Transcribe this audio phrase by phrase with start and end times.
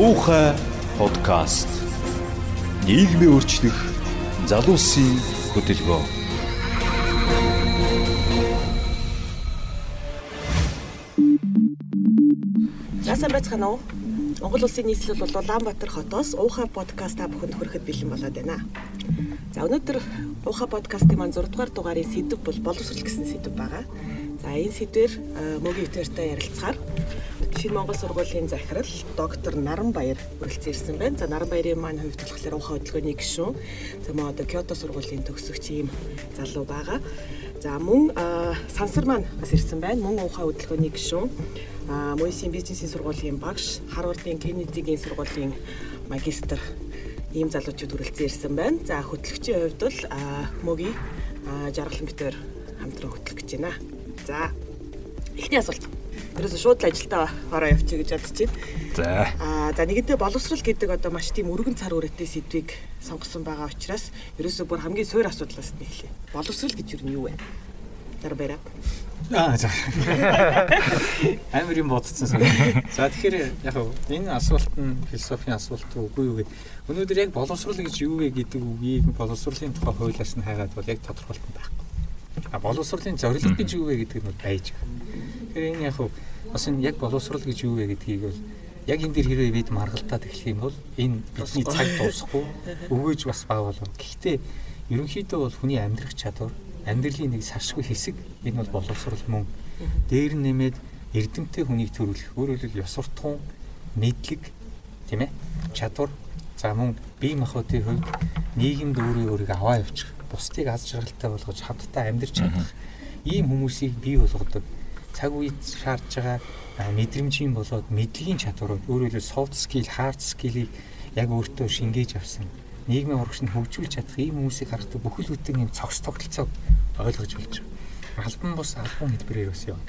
[0.00, 0.56] Уухай
[0.96, 1.68] подкаст.
[2.88, 3.76] Нийгмийн өөрчлөх
[4.48, 5.12] залуусын
[5.52, 6.00] хөтөлбөр.
[13.04, 13.78] Яасан байцгаана уу?
[14.40, 18.56] Монгол улсын нийслэл бол Улаанбаатар хотоос Уухай подкаст та бүхэнд хүрэхэд бэлэн болоод байна.
[19.52, 20.00] За өнөөдөр
[20.48, 23.84] Уухай подкастын маань 6 дугаар дугаарын сэдв бол боловсрол гэсэн сэдв байгаа.
[24.40, 25.12] За энэ сэдвэр
[25.60, 26.80] мөгийн өтөртэй ярилцахаар
[27.60, 28.88] Шинэ Монгол сургуулийн захирал
[29.18, 31.18] доктор Наран Баяр хүрэлцэн ирсэн байна.
[31.18, 33.52] За Наран Баярын маань хувьд болохоор ухаан хөдөлгөөний гишүүн.
[34.00, 35.92] За мөн одоо Кyoto сургуулийн төгсөгч ийм
[36.40, 37.04] залуу байгаа.
[37.60, 38.16] За мөн
[38.72, 40.00] сансар маань бас ирсэн байна.
[40.00, 41.28] Мөн ухаан хөдөлгөөний гишүүн.
[41.92, 45.52] А Мойсийн бизнесийн сургуулийн багш, Харвардын Кеннедигийн сургуулийн
[46.08, 46.56] магистр
[47.36, 48.80] ийм залуучууд хүрэлцэн ирсэн байна.
[48.88, 50.00] За хөтлөгчийн хувьд бол
[50.64, 50.96] мөгийн
[51.76, 52.36] жаргалан битээр
[52.80, 53.76] хамтран хөтлөгч байна.
[54.24, 54.48] За
[55.36, 55.99] эхний асуулт
[56.36, 58.56] Тэрээс шууд л ажилдаа ороо явчих гэж бодож байна.
[58.96, 59.04] За.
[59.38, 64.10] Аа за нэгэнтээ боловсрал гэдэг одоо маш тийм өргөн цар үрэттэй сэдвийг сонгосон байгаа учраас
[64.38, 66.10] ерөөсөө бүр хамгийн суур асуудлаас нь эхлэе.
[66.32, 67.34] Боловсрал гэж юу юм вэ?
[68.22, 68.60] Дараа баяраа.
[69.30, 69.70] Аа за.
[71.52, 72.42] Амар юм бодсон сан.
[72.96, 73.76] За тэгэхээр яг
[74.10, 76.54] энэ асуулт нь философийн асуулт үгүй юу гэдэг.
[76.90, 80.98] Өнөөдөр яг боловсрал гэж юу вэ гэдэг үгийг боловсролын тухай хуулиас нь хайгаад бол яг
[81.06, 81.86] тодорхойлт байхгүй.
[82.50, 85.29] А боловсролын зорилго гэж юу вэ гэдэг нь байж байгаа.
[85.50, 85.98] Тэгэхээр энэ яг
[86.52, 88.38] бас энэ яг боловсрал гэж юу вэ гэдгийг бол
[88.86, 92.44] яг энэ дэр хэрвээ бид маргалтаад эхлэх юм бол энэ бидний цаг дуусахгүй
[92.86, 93.90] өгөөж бас бага болов.
[93.98, 94.38] Гэхдээ
[94.94, 96.54] ерөнхийдөө бол хүний амьдрах чадвар,
[96.86, 98.14] амьдралын нэг сашгүй хэсэг
[98.46, 99.46] энэ бол боловсрал мөн.
[100.06, 100.76] Дээр нэмээд
[101.18, 103.42] эрдэмтэй хүнийг төрүүлэх, өөрөөр хэлбэл ёс суртахуун,
[103.98, 104.54] мэдлэг,
[105.10, 105.34] тийм ээ,
[105.74, 106.14] чадвар,
[106.54, 108.06] за мөн бие махбодын хувьд
[108.54, 112.70] нийгэмд өөрөө өөрийгөө аваа явуучих, бусдыг аз жаргалтай болгож хамтдаа амьдрч чадах
[113.26, 114.62] ийм хүмүүсийг бий болгодог
[115.20, 116.40] цаг үед шаардж байгаа
[116.96, 120.72] мэдрэмжийн болоод мэдлэгийн чадварууд өөрөөр хэлбэл soft skill, hard skill-ийг
[121.12, 122.48] яг өөртөө шингээж авсан
[122.88, 126.48] нийгмийн урагшнд хөгжүүлж чадах ийм хүмүүсийг харахад бүхэл бүтэн юм цогц тогтолцоог
[126.96, 128.24] ойлгож болж байгаа.
[128.24, 129.84] Албан бус албан хэлбэрээр бас явна.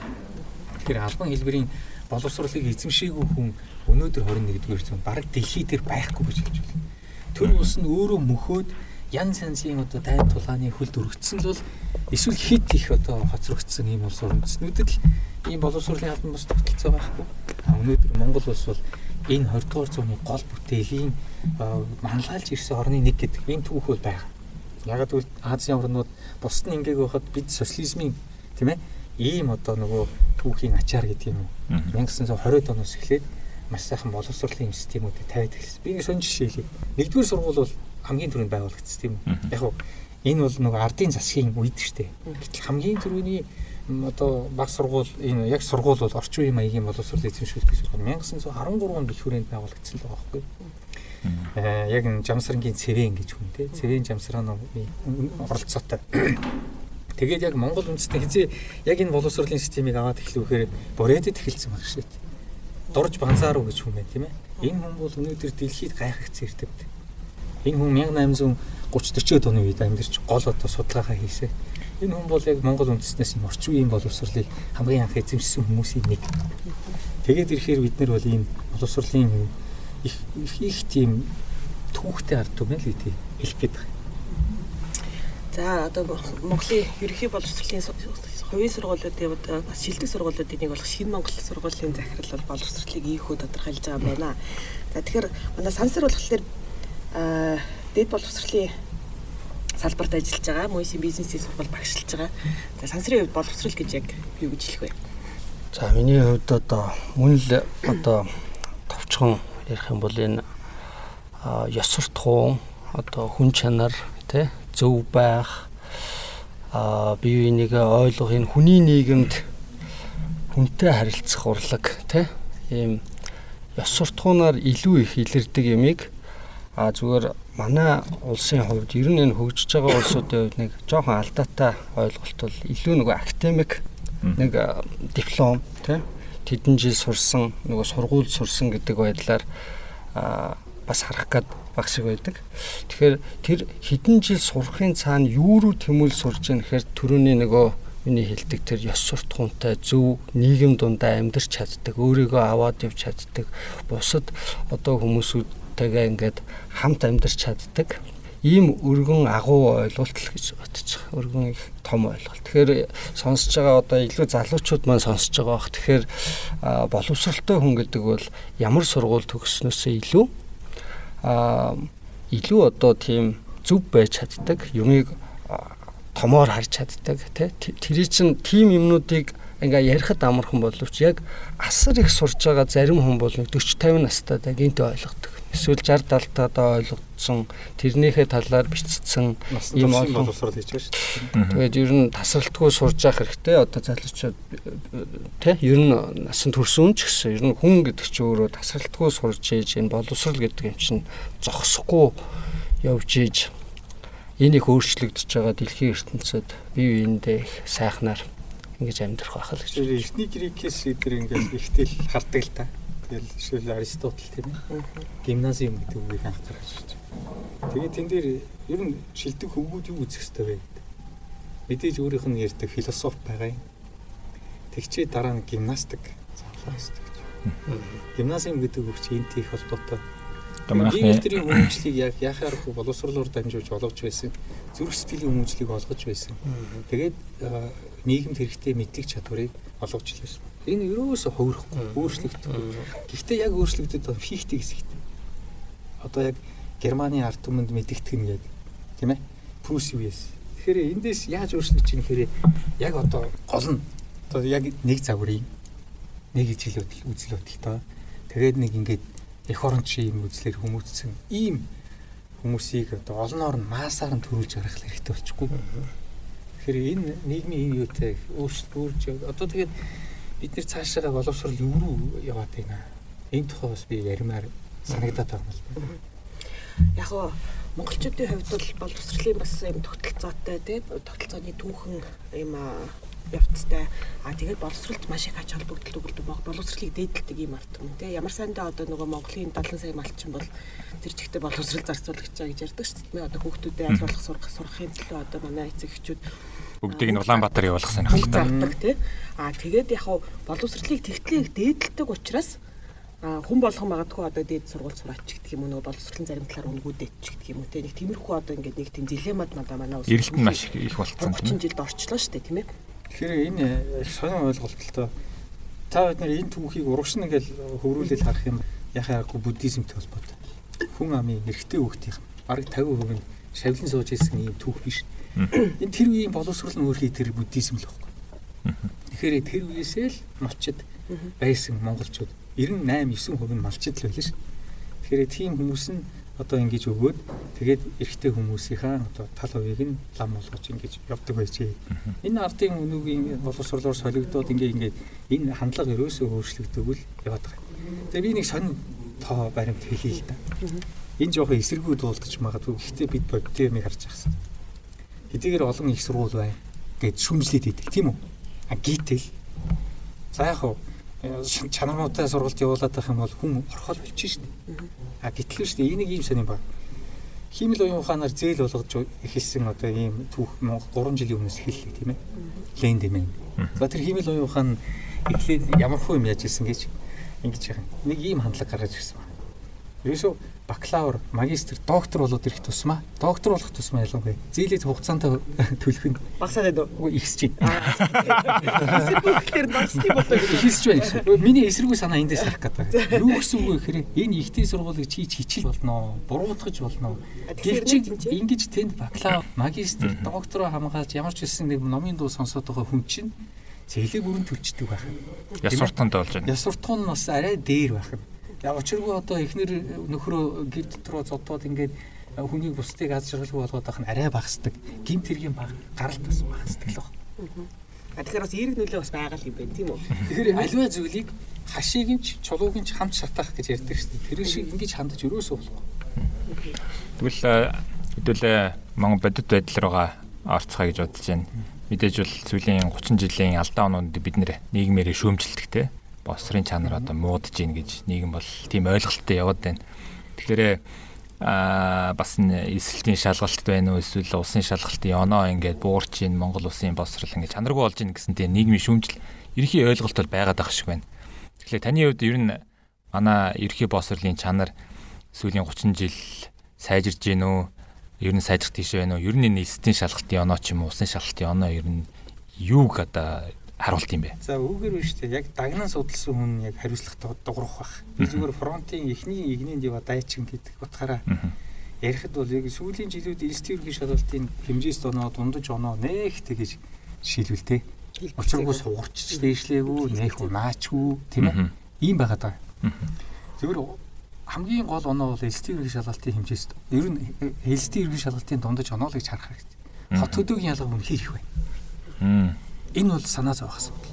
[0.83, 1.67] Тэгэхээр албан хэлбэрийн
[2.11, 3.49] боловсролыг эзэмшээгүй хүн
[3.87, 6.83] өнөөдөр 21-р зуунд бараг дэлхий дээр байхгүй гэж хэлж байна.
[7.31, 8.69] Тэр ус нь өөрөө мөхөөд
[9.11, 11.61] янз янзын одоо дайд тулааны хөлд өргөцсөн л бол
[12.15, 17.25] эсвэл хит их одоо хоцрогдсон ийм улс орнцнүүдэд л ийм боловсролын албан бус тогтолцоо байхгүй.
[17.67, 18.81] А өнөөдөр Монгол улс бол
[19.27, 21.11] энэ 20 дугаар зууны гол бүтээлийн
[22.01, 24.27] манлайлж ирсэн орны нэг гэдэг энэ түүх бол байгаа.
[24.87, 26.07] Яг гэвэл Азийн орнууд
[26.41, 28.15] бусд нь ингээг байхад бид социализмын
[28.55, 28.79] тийм ээ
[29.19, 30.07] ийм одоо нөгөө
[30.39, 33.23] түүхийн ачаар гэдэг юм уу 1920 оноос эхлээд
[33.69, 35.83] маш сайхан боловсролын системүүдийг тавиад эхэлсэн.
[35.83, 36.65] Би нэг сонь жишээ хэлье.
[36.97, 37.73] Нэгдүгээр сургууль бол
[38.03, 39.51] хамгийн түрүүнд байгуулагдсан тийм үү.
[39.51, 39.75] Яг нь
[40.21, 42.05] энэ бол нөгөө ардын засгийн үед штэ.
[42.25, 43.41] Гэтэл хамгийн түрүүний
[43.89, 48.53] одоо баг сургууль энэ яг сургууль бол орчин үеийн маягийн боловсрол эзэмшүүлдэг сургууль 1913
[48.93, 50.41] онд бэлхүүрэнд байгуулагдсан л байгаа байхгүй.
[51.57, 54.53] Аа яг энэ жамсрангийн цэвэн гэж хүн те цэвэн жамсран
[55.41, 55.99] оролцоотой.
[57.17, 58.45] Тэгээд яг Монгол үндэстэн хизээ
[58.85, 62.21] яг энэ боловсролын системийг аваад эхлэхээр Боредэд эхэлсэн баг шүү дээ.
[62.93, 64.33] Дурж банзааруу гэж хүн байна тийм ээ.
[64.69, 66.79] Энэ хүн бол өнөөдөр дэлхийд гайхагц эрдэвд.
[67.65, 68.57] Энэ хүн 1830
[68.91, 71.49] 40-од оны үед амьдарч гол одоо судалгаагаа хийсэн.
[72.01, 76.19] Энэ хүн бол яг Монгол үндэстнээс юм орчин үеийн боловсролыг хамгийн анх эзэмшсэн хүмүүсийн нэг.
[77.23, 78.45] Тэгээд ирэхээр бид нар бол энэ
[78.75, 79.47] боловсролын
[80.03, 80.15] их
[80.59, 81.23] их тийм
[81.93, 83.91] түүхтэй ард түмэн л үгүй хэлэх гээд байна.
[85.55, 86.03] За одоо
[86.43, 87.85] Монголын ерөнхий боловсролын
[88.51, 93.35] хувийн сургуулиудын одоо бас шилдэг сургуулиудын нэг болох Шинэ Монгол сургуулийн захирал бол боловсролыг ийхүү
[93.39, 94.35] тодорхойлж байгаа юм байна.
[94.91, 96.43] За тэгэхээр манай сансар болохоор
[97.13, 98.71] дэд боловсролын
[99.75, 100.67] салбарт ажиллаж байгаа.
[100.71, 102.29] Мөсийн бизнесийн сургууль багшилж байгаа.
[102.81, 104.07] За сансрын хувьд боловсрол гэж яг
[104.39, 104.89] юу гэж хэлэх вэ?
[105.73, 108.27] За миний хувьд одоо мөн л одоо
[108.87, 110.43] товчхон ярих юм бол энэ
[111.73, 112.59] ёс суртахуун
[112.93, 113.93] одоо хүн чанар
[114.27, 115.67] тий зөв байх
[116.71, 119.33] а бие бинийгээ ойлгох энэ хүний нийгэмд
[120.53, 122.27] хүнтэй харилцах урлаг тий
[122.69, 123.01] ийм
[123.75, 126.11] ёс суртахуунаар илүү их илэрдэг ямиг
[126.75, 131.73] А зүгээр манай улсын хувьд ер нь энэ хөгжиж байгаа улсуудын хувьд нэг жоохон алдаатай
[131.99, 133.71] ойлголт бол илүү нөгөө академик
[134.23, 134.51] нэг
[135.11, 135.99] диплом тий
[136.47, 139.43] тэдэн жил сурсан нөгөө сургууль сурсан гэдэг байдлаар
[140.87, 142.35] бас харах гад баг шиг байдаг.
[142.87, 147.67] Тэгэхээр тэр хэдэн жил сурахын цаана юу руу тэмүүл сурж яах гэхээр төрөний нөгөө
[148.05, 153.45] миний хэлдэг тэр ёс суртахуунтай зөв нийгэм дундаа амьдарч чаддаг, өөрийгөө аваад явж чаддаг,
[153.85, 154.25] бусад
[154.73, 156.37] одоо хүмүүсүүд хүмүүстэйгээ ингээд
[156.77, 157.97] хамт амьдарч чаддаг
[158.45, 161.17] ийм өргөн агуу ойлголт л гэж бодож байгаа.
[161.17, 162.41] Өргөн их том ойлголт.
[162.45, 165.69] Тэгэхээр сонсож байгаа одоо илүү залуучууд маань сонсож байгаа бах.
[165.73, 166.03] Тэгэхээр
[166.89, 168.25] боловсралтай хүн гэдэг бол
[168.57, 170.25] ямар сургууль төгснөөсөө илүү
[171.25, 171.77] аа
[172.33, 175.13] илүү одоо тийм зөв байж чаддаг, юмыг
[176.13, 177.51] томоор харж чаддаг тий.
[177.59, 181.21] Тэр чинь тийм юмнуудыг ингээ ярихад амархан боловч яг
[181.57, 186.09] асар их сурж байгаа зарим хүн бол 40 50 настайд яг энтэй ойлгодог эсвэл 60
[186.09, 187.45] 70 таадаа ойлгогдсон
[187.77, 189.35] тэрнийхээ талаар бичсэн
[189.75, 191.49] ийм олон боловсрол хийж байгаа шүү дээ.
[191.51, 193.55] Тэгээд ер нь тасралтгүй сурж явах хэрэгтэй.
[193.59, 194.37] Одоо залуучууд
[195.43, 195.91] тий ер нь
[196.25, 200.39] насан туршсан ч гэсэн ер нь хүн гэдэг чинь өөрөө тасралтгүй сурж ийж энэ боловсрал
[200.39, 201.03] гэдэг юм чинь
[201.43, 202.15] зогсохгүй
[202.87, 203.37] явж ийж
[204.41, 208.25] энэ их өөрчлөгдөж байгаа дэлхийн ертөнцид бие биендээ их сайхнаар
[208.81, 209.77] ингэж амьдрах байх л гэж.
[209.77, 212.65] Эртний грекээс эдгээр ингээд ихтэл хардаг л та.
[213.05, 214.81] Тэгэл жишээл Аристотл тийм ээ.
[215.29, 216.89] Гимназиум гэдэг үгийг анх гаргаж ирж.
[217.69, 218.27] Тэгээд тэн дээр
[218.73, 220.85] ер нь шилдэг хөвгүүд юу үзэх хэрэгтэй вэ гэдэг.
[221.69, 223.61] Мэдээж өөрийнх нь ярьдаг философи байгаа юм.
[224.73, 226.01] Тэгчээ дараа нь гимнастик
[226.33, 227.15] заалаа хэрэгтэй гэж.
[228.17, 230.01] Гимназиум гэдэг үг чинь энтэй их холбоотой.
[230.69, 234.31] Манайхны тэрийн хүмүүжлийг яг яхаар боловсруулаар дамжуулж олгож байсан.
[234.77, 236.37] Зүрх сэтгэлийн хүмүүжлийг олгож байсан.
[236.89, 237.15] Тэгээд
[238.05, 242.61] нийгэмд хэрэгтэй мэдлэг чадварыг олгож илсэн Энэ ерөөсө хувирахгүй, өөрчлөгдөхгүй.
[243.09, 244.89] Гэхдээ яг өөрчлөгдөд байгаа фихтэй хэсэгт.
[246.05, 246.37] Одоо яг
[246.77, 248.41] Германы ард түмэнд мэдэгдэх нь яг
[249.01, 249.19] тийм ээ?
[249.65, 250.29] Прус юуэс.
[250.61, 252.29] Тэгэхээр эндээс яаж өөрчлөгдөж чинь гэхээр
[252.77, 253.81] яг одоо гол нь
[254.29, 255.41] одоо яг нэг загварыг
[256.37, 257.81] нэг ижил үзэл бодолтой.
[258.29, 259.03] Тэгээд нэг ингээд
[259.47, 261.65] эх орончийн юм үзлэр хүмүүцсэн ийм
[262.41, 265.49] хүмүүсийг одоо олноор нь маасаар нь төрүүлж гаргах хэрэгтэй болчихгүй.
[266.61, 269.71] Тэгэхээр энэ нийгмийн энэ юутай өөрчлөлт одоо тэгээд
[270.41, 272.81] бид нэр цаашаа боловсрал юу руу яваад байна.
[273.29, 274.45] Энэ тухай бас би ярмаар
[274.85, 276.01] санагдаад байгаа юм л.
[276.97, 277.29] Яг гоо
[277.77, 282.01] монголчуудын хувьд бол боловсролын бас юм тогтолцоотой тийм тогтолцооны түүхэн
[282.41, 282.51] юм
[283.29, 283.60] явцтай.
[284.31, 287.67] А тэгээд боловсролд маш их ач холбогдол өгдөг боловсролыг дээдэлдэг юм арт.
[287.83, 290.47] Юм тийм ямар сандаа одоо нөгөө Монголын 70 сая малчин бол
[291.03, 293.27] тэр чигтээ боловсрол зарцуулагч гэж ярьдаг шүү дээ.
[293.27, 296.21] Одоо хүүхдүүдэд аль болох сурах сурахын төлөө одоо манай эцэг эхчүүд
[296.79, 298.39] бүгдийг нь Улаанбаатар явуулах сонирхолтой.
[298.39, 298.95] Зардаг тий.
[299.35, 300.07] Аа тэгээд яг
[300.47, 302.55] боловсролыг тэгтлийг дээдэлдэг учраас
[303.19, 307.13] хүн болгон магадгүй одоо дээд сургууль сураач гэх юм уу нөгөө боловсролын зарим талаар үнгүүдэт
[307.19, 307.83] ч гэх юм уу те.
[307.83, 311.35] Нэг тиймэрхүү одоо ингээд нэг тийм дилеммад надаа манай ус эрэлт нь маш их болцсон
[311.37, 313.67] тийм 30 жилд орчлоо шүү дээ тийм ээ тэгэхээр энэ
[314.07, 315.07] сонин ойлголттой
[315.91, 317.51] та бид нэр энэ түүхийг урагшна гэж
[317.83, 318.63] хөврүүлэл харах юм.
[318.95, 320.41] Яхаагүй буддизмтэй холбоотой
[320.97, 322.15] хүн амын эрэгтэй хүүхдийн
[322.47, 323.23] бараг 50% нь
[323.53, 325.03] шавлын сууж ирсэн ийм түүх биш.
[325.35, 328.11] Энэ тэр үеийн боловсрол нь өөрхий тэр буддизм л байхгүй.
[329.11, 330.79] Тэгэхээр тэр үеэсээ л малчид
[331.39, 334.33] байсан монголчууд 98 9% нь малчид л байлаа ш.
[335.05, 336.01] Тэгэхээр тийм хүмүүс нь
[336.41, 337.17] одоо ингэж өгөөд
[337.61, 341.71] тэгээд эрэгтэй хүмүүсийнхаа одоо тал хувийг нь лам болгож ингэж явдаг байжээ.
[342.25, 344.91] Энэ ардын өнөөгийн боловсруулаар солигдоод ингээ ингээ
[345.37, 347.63] энэ хандлага ерөөсөө өөрчлөгдөв л яваад байгаа.
[348.09, 348.73] Тэгээ би нэг сонин
[349.21, 350.35] тоо баримт хэлье л да.
[351.21, 352.73] Энэ жоохон эсэргүү дуулдаж магадгүй.
[352.81, 354.49] Гэхдээ бид бодтой юмыг харж байгаа хэрэгтэй
[355.31, 356.51] хэдийгээр олон их сургууль бай
[356.99, 358.17] гэж шүмжлээд идэг тийм үү
[358.67, 359.23] а гítэл
[360.35, 360.75] за яг хуу
[361.21, 364.43] чанармуутай сургалт явуулаад байх юм бол хүн орхол болчих шин
[365.21, 365.93] а гэтэл шүү дээ.
[365.93, 366.59] Энийг ийм сонирн баг
[367.53, 372.19] химэл уян ухаанаар зээл болгож эхэлсэн одоо ийм түүх 3 жилийн өмнөөс эхэллээ тийм ээ.
[372.81, 373.29] Ленд юм.
[373.77, 374.77] За тэр химэл уян ухаан
[375.29, 376.87] эхлээд ямар хөө юм яаж ирсэн гэж
[377.43, 379.30] ингэж яах нэг ийм хандлага гаргаж ирсэн байна.
[380.01, 380.33] Ерөөсөө
[380.71, 385.27] бакалавр, магистр, доктор болоод ирэх тусмаа, доктор болох тусмаа ялангуяа зээлээд хугацаанд
[385.83, 386.89] төлөх нь багасаад байдаг.
[386.97, 387.75] Үгүй ихсэж байна.
[389.45, 391.43] Тэгэхээр багсны болоо ихсэж байна гэсэн.
[391.43, 393.19] Миний эсэргүү санаа эндээс харах гэдэг.
[393.19, 397.19] Юу гэсэн үг вэ гэхээр энэ ихтэй сургуулийг чийж хичил болно, буруутгаж болно.
[397.61, 402.87] Гэвч ингэж тэнд бакалавр, магистр, доктор хамгаалж ямар ч хэлсэн нэг номын дуу сонсоод байгаа
[402.87, 403.29] хүн чинь
[403.91, 405.03] зээлээ бүрэн төлчдөг байх.
[405.61, 406.47] Яс суртахунд болж байна.
[406.47, 408.23] Яс суртахуун нь бас арай дээр байх нь
[408.61, 409.71] Яг очиргүй одоо эхнэр
[410.05, 411.93] нөхрөө гэр дотроо зодоод ингээд
[412.37, 414.73] хүнийг бусдыг аз жаргалгүй болгоод байх нь арай багасдаг.
[415.01, 417.65] Гинт хэргийн баг гаралт бас багасдаг л байна.
[418.15, 419.99] А тэгэхээр бас эерэг нөлөө бас байгаа юм байна тийм үү?
[420.29, 421.27] Тэгэхээр альва зүйлийг
[421.73, 424.29] хашиг нь ч чулууг нь ч хамт шатаах гэж ярьдаг шүү дээ.
[424.29, 425.83] Тэр шиг ингэж хандаж өрөөсөө болохгүй.
[427.17, 427.41] Тэгвэл
[428.13, 428.59] хэдүүлээ
[429.01, 430.09] Монгол бодит байдал руугаа
[430.45, 431.49] орцгоё гэж бодож байна.
[431.89, 435.89] Мэдээж бол сүүлийн 30 жилийн алдаа оноонд бид нэр нийгмээрээ шөөмжилдэг те
[436.25, 439.81] босрын чанар одоо муудж гин гэж нийгэм бол тийм ойлголттой яваад байна.
[440.37, 440.81] Тэгэхээр
[441.41, 446.93] а бас эсэлтийн шалгалт байна уу эсвэл улсын шалгалтын оноо ингээд буурч ин Монгол улсын
[446.93, 449.17] босрал ингээд чанаргүй болж ин гэсэн тийм нийгмийн шүүмжил
[449.57, 451.05] ерхий ойлголт бол байгаад байгаа шиг байна.
[451.65, 452.51] Тэгэхээр таны хувьд ер нь
[453.09, 454.69] манай ерхий босрлын чанар
[455.33, 456.17] сүүлийн 30 жил
[456.77, 457.59] сайжирж гин үү
[458.21, 459.25] ер нь сайжрах тийш байна уу?
[459.25, 462.05] Ер нь энэ эсдийн шалгалтын оноо ч юм уу, усын шалгалтын оноо ер нь
[462.61, 463.49] юуг одоо
[463.81, 464.37] харуулт юм бэ?
[464.41, 465.33] За үүгээр биш үү?
[465.33, 467.93] Яг дагнан судалсан хүн яг хариуцлах дуурах бах.
[468.15, 471.19] Би зүгээр фронтын эхний игнэнд ява дайчин гэдэг утгаараа
[472.01, 476.77] ярихад бол яг сүүлийн жилүүд ерөнхий шалгалтын хэмжээс оноо дундаж оноо нэх тэгэж
[477.25, 477.81] шилвэлтэй.
[478.37, 481.69] Учиргүй сугарч дээшлээгүй, нэх унаачгүй тийм ээ.
[482.01, 482.93] Ийм байгаад байгаа.
[483.61, 483.79] Зүгээр
[484.45, 487.19] хамгийн гол оноо бол элстийн ерөнхий шалгалтын хэмжээс ер нь
[487.65, 489.77] элстийн ерөнхий шалгалтын дундаж оноо л гэж харах хэрэгтэй.
[490.19, 492.57] Хот хөдөөгийн ялгаа үнэхээр их байна.
[492.93, 494.11] Энэ бол санаа зовох асуудал.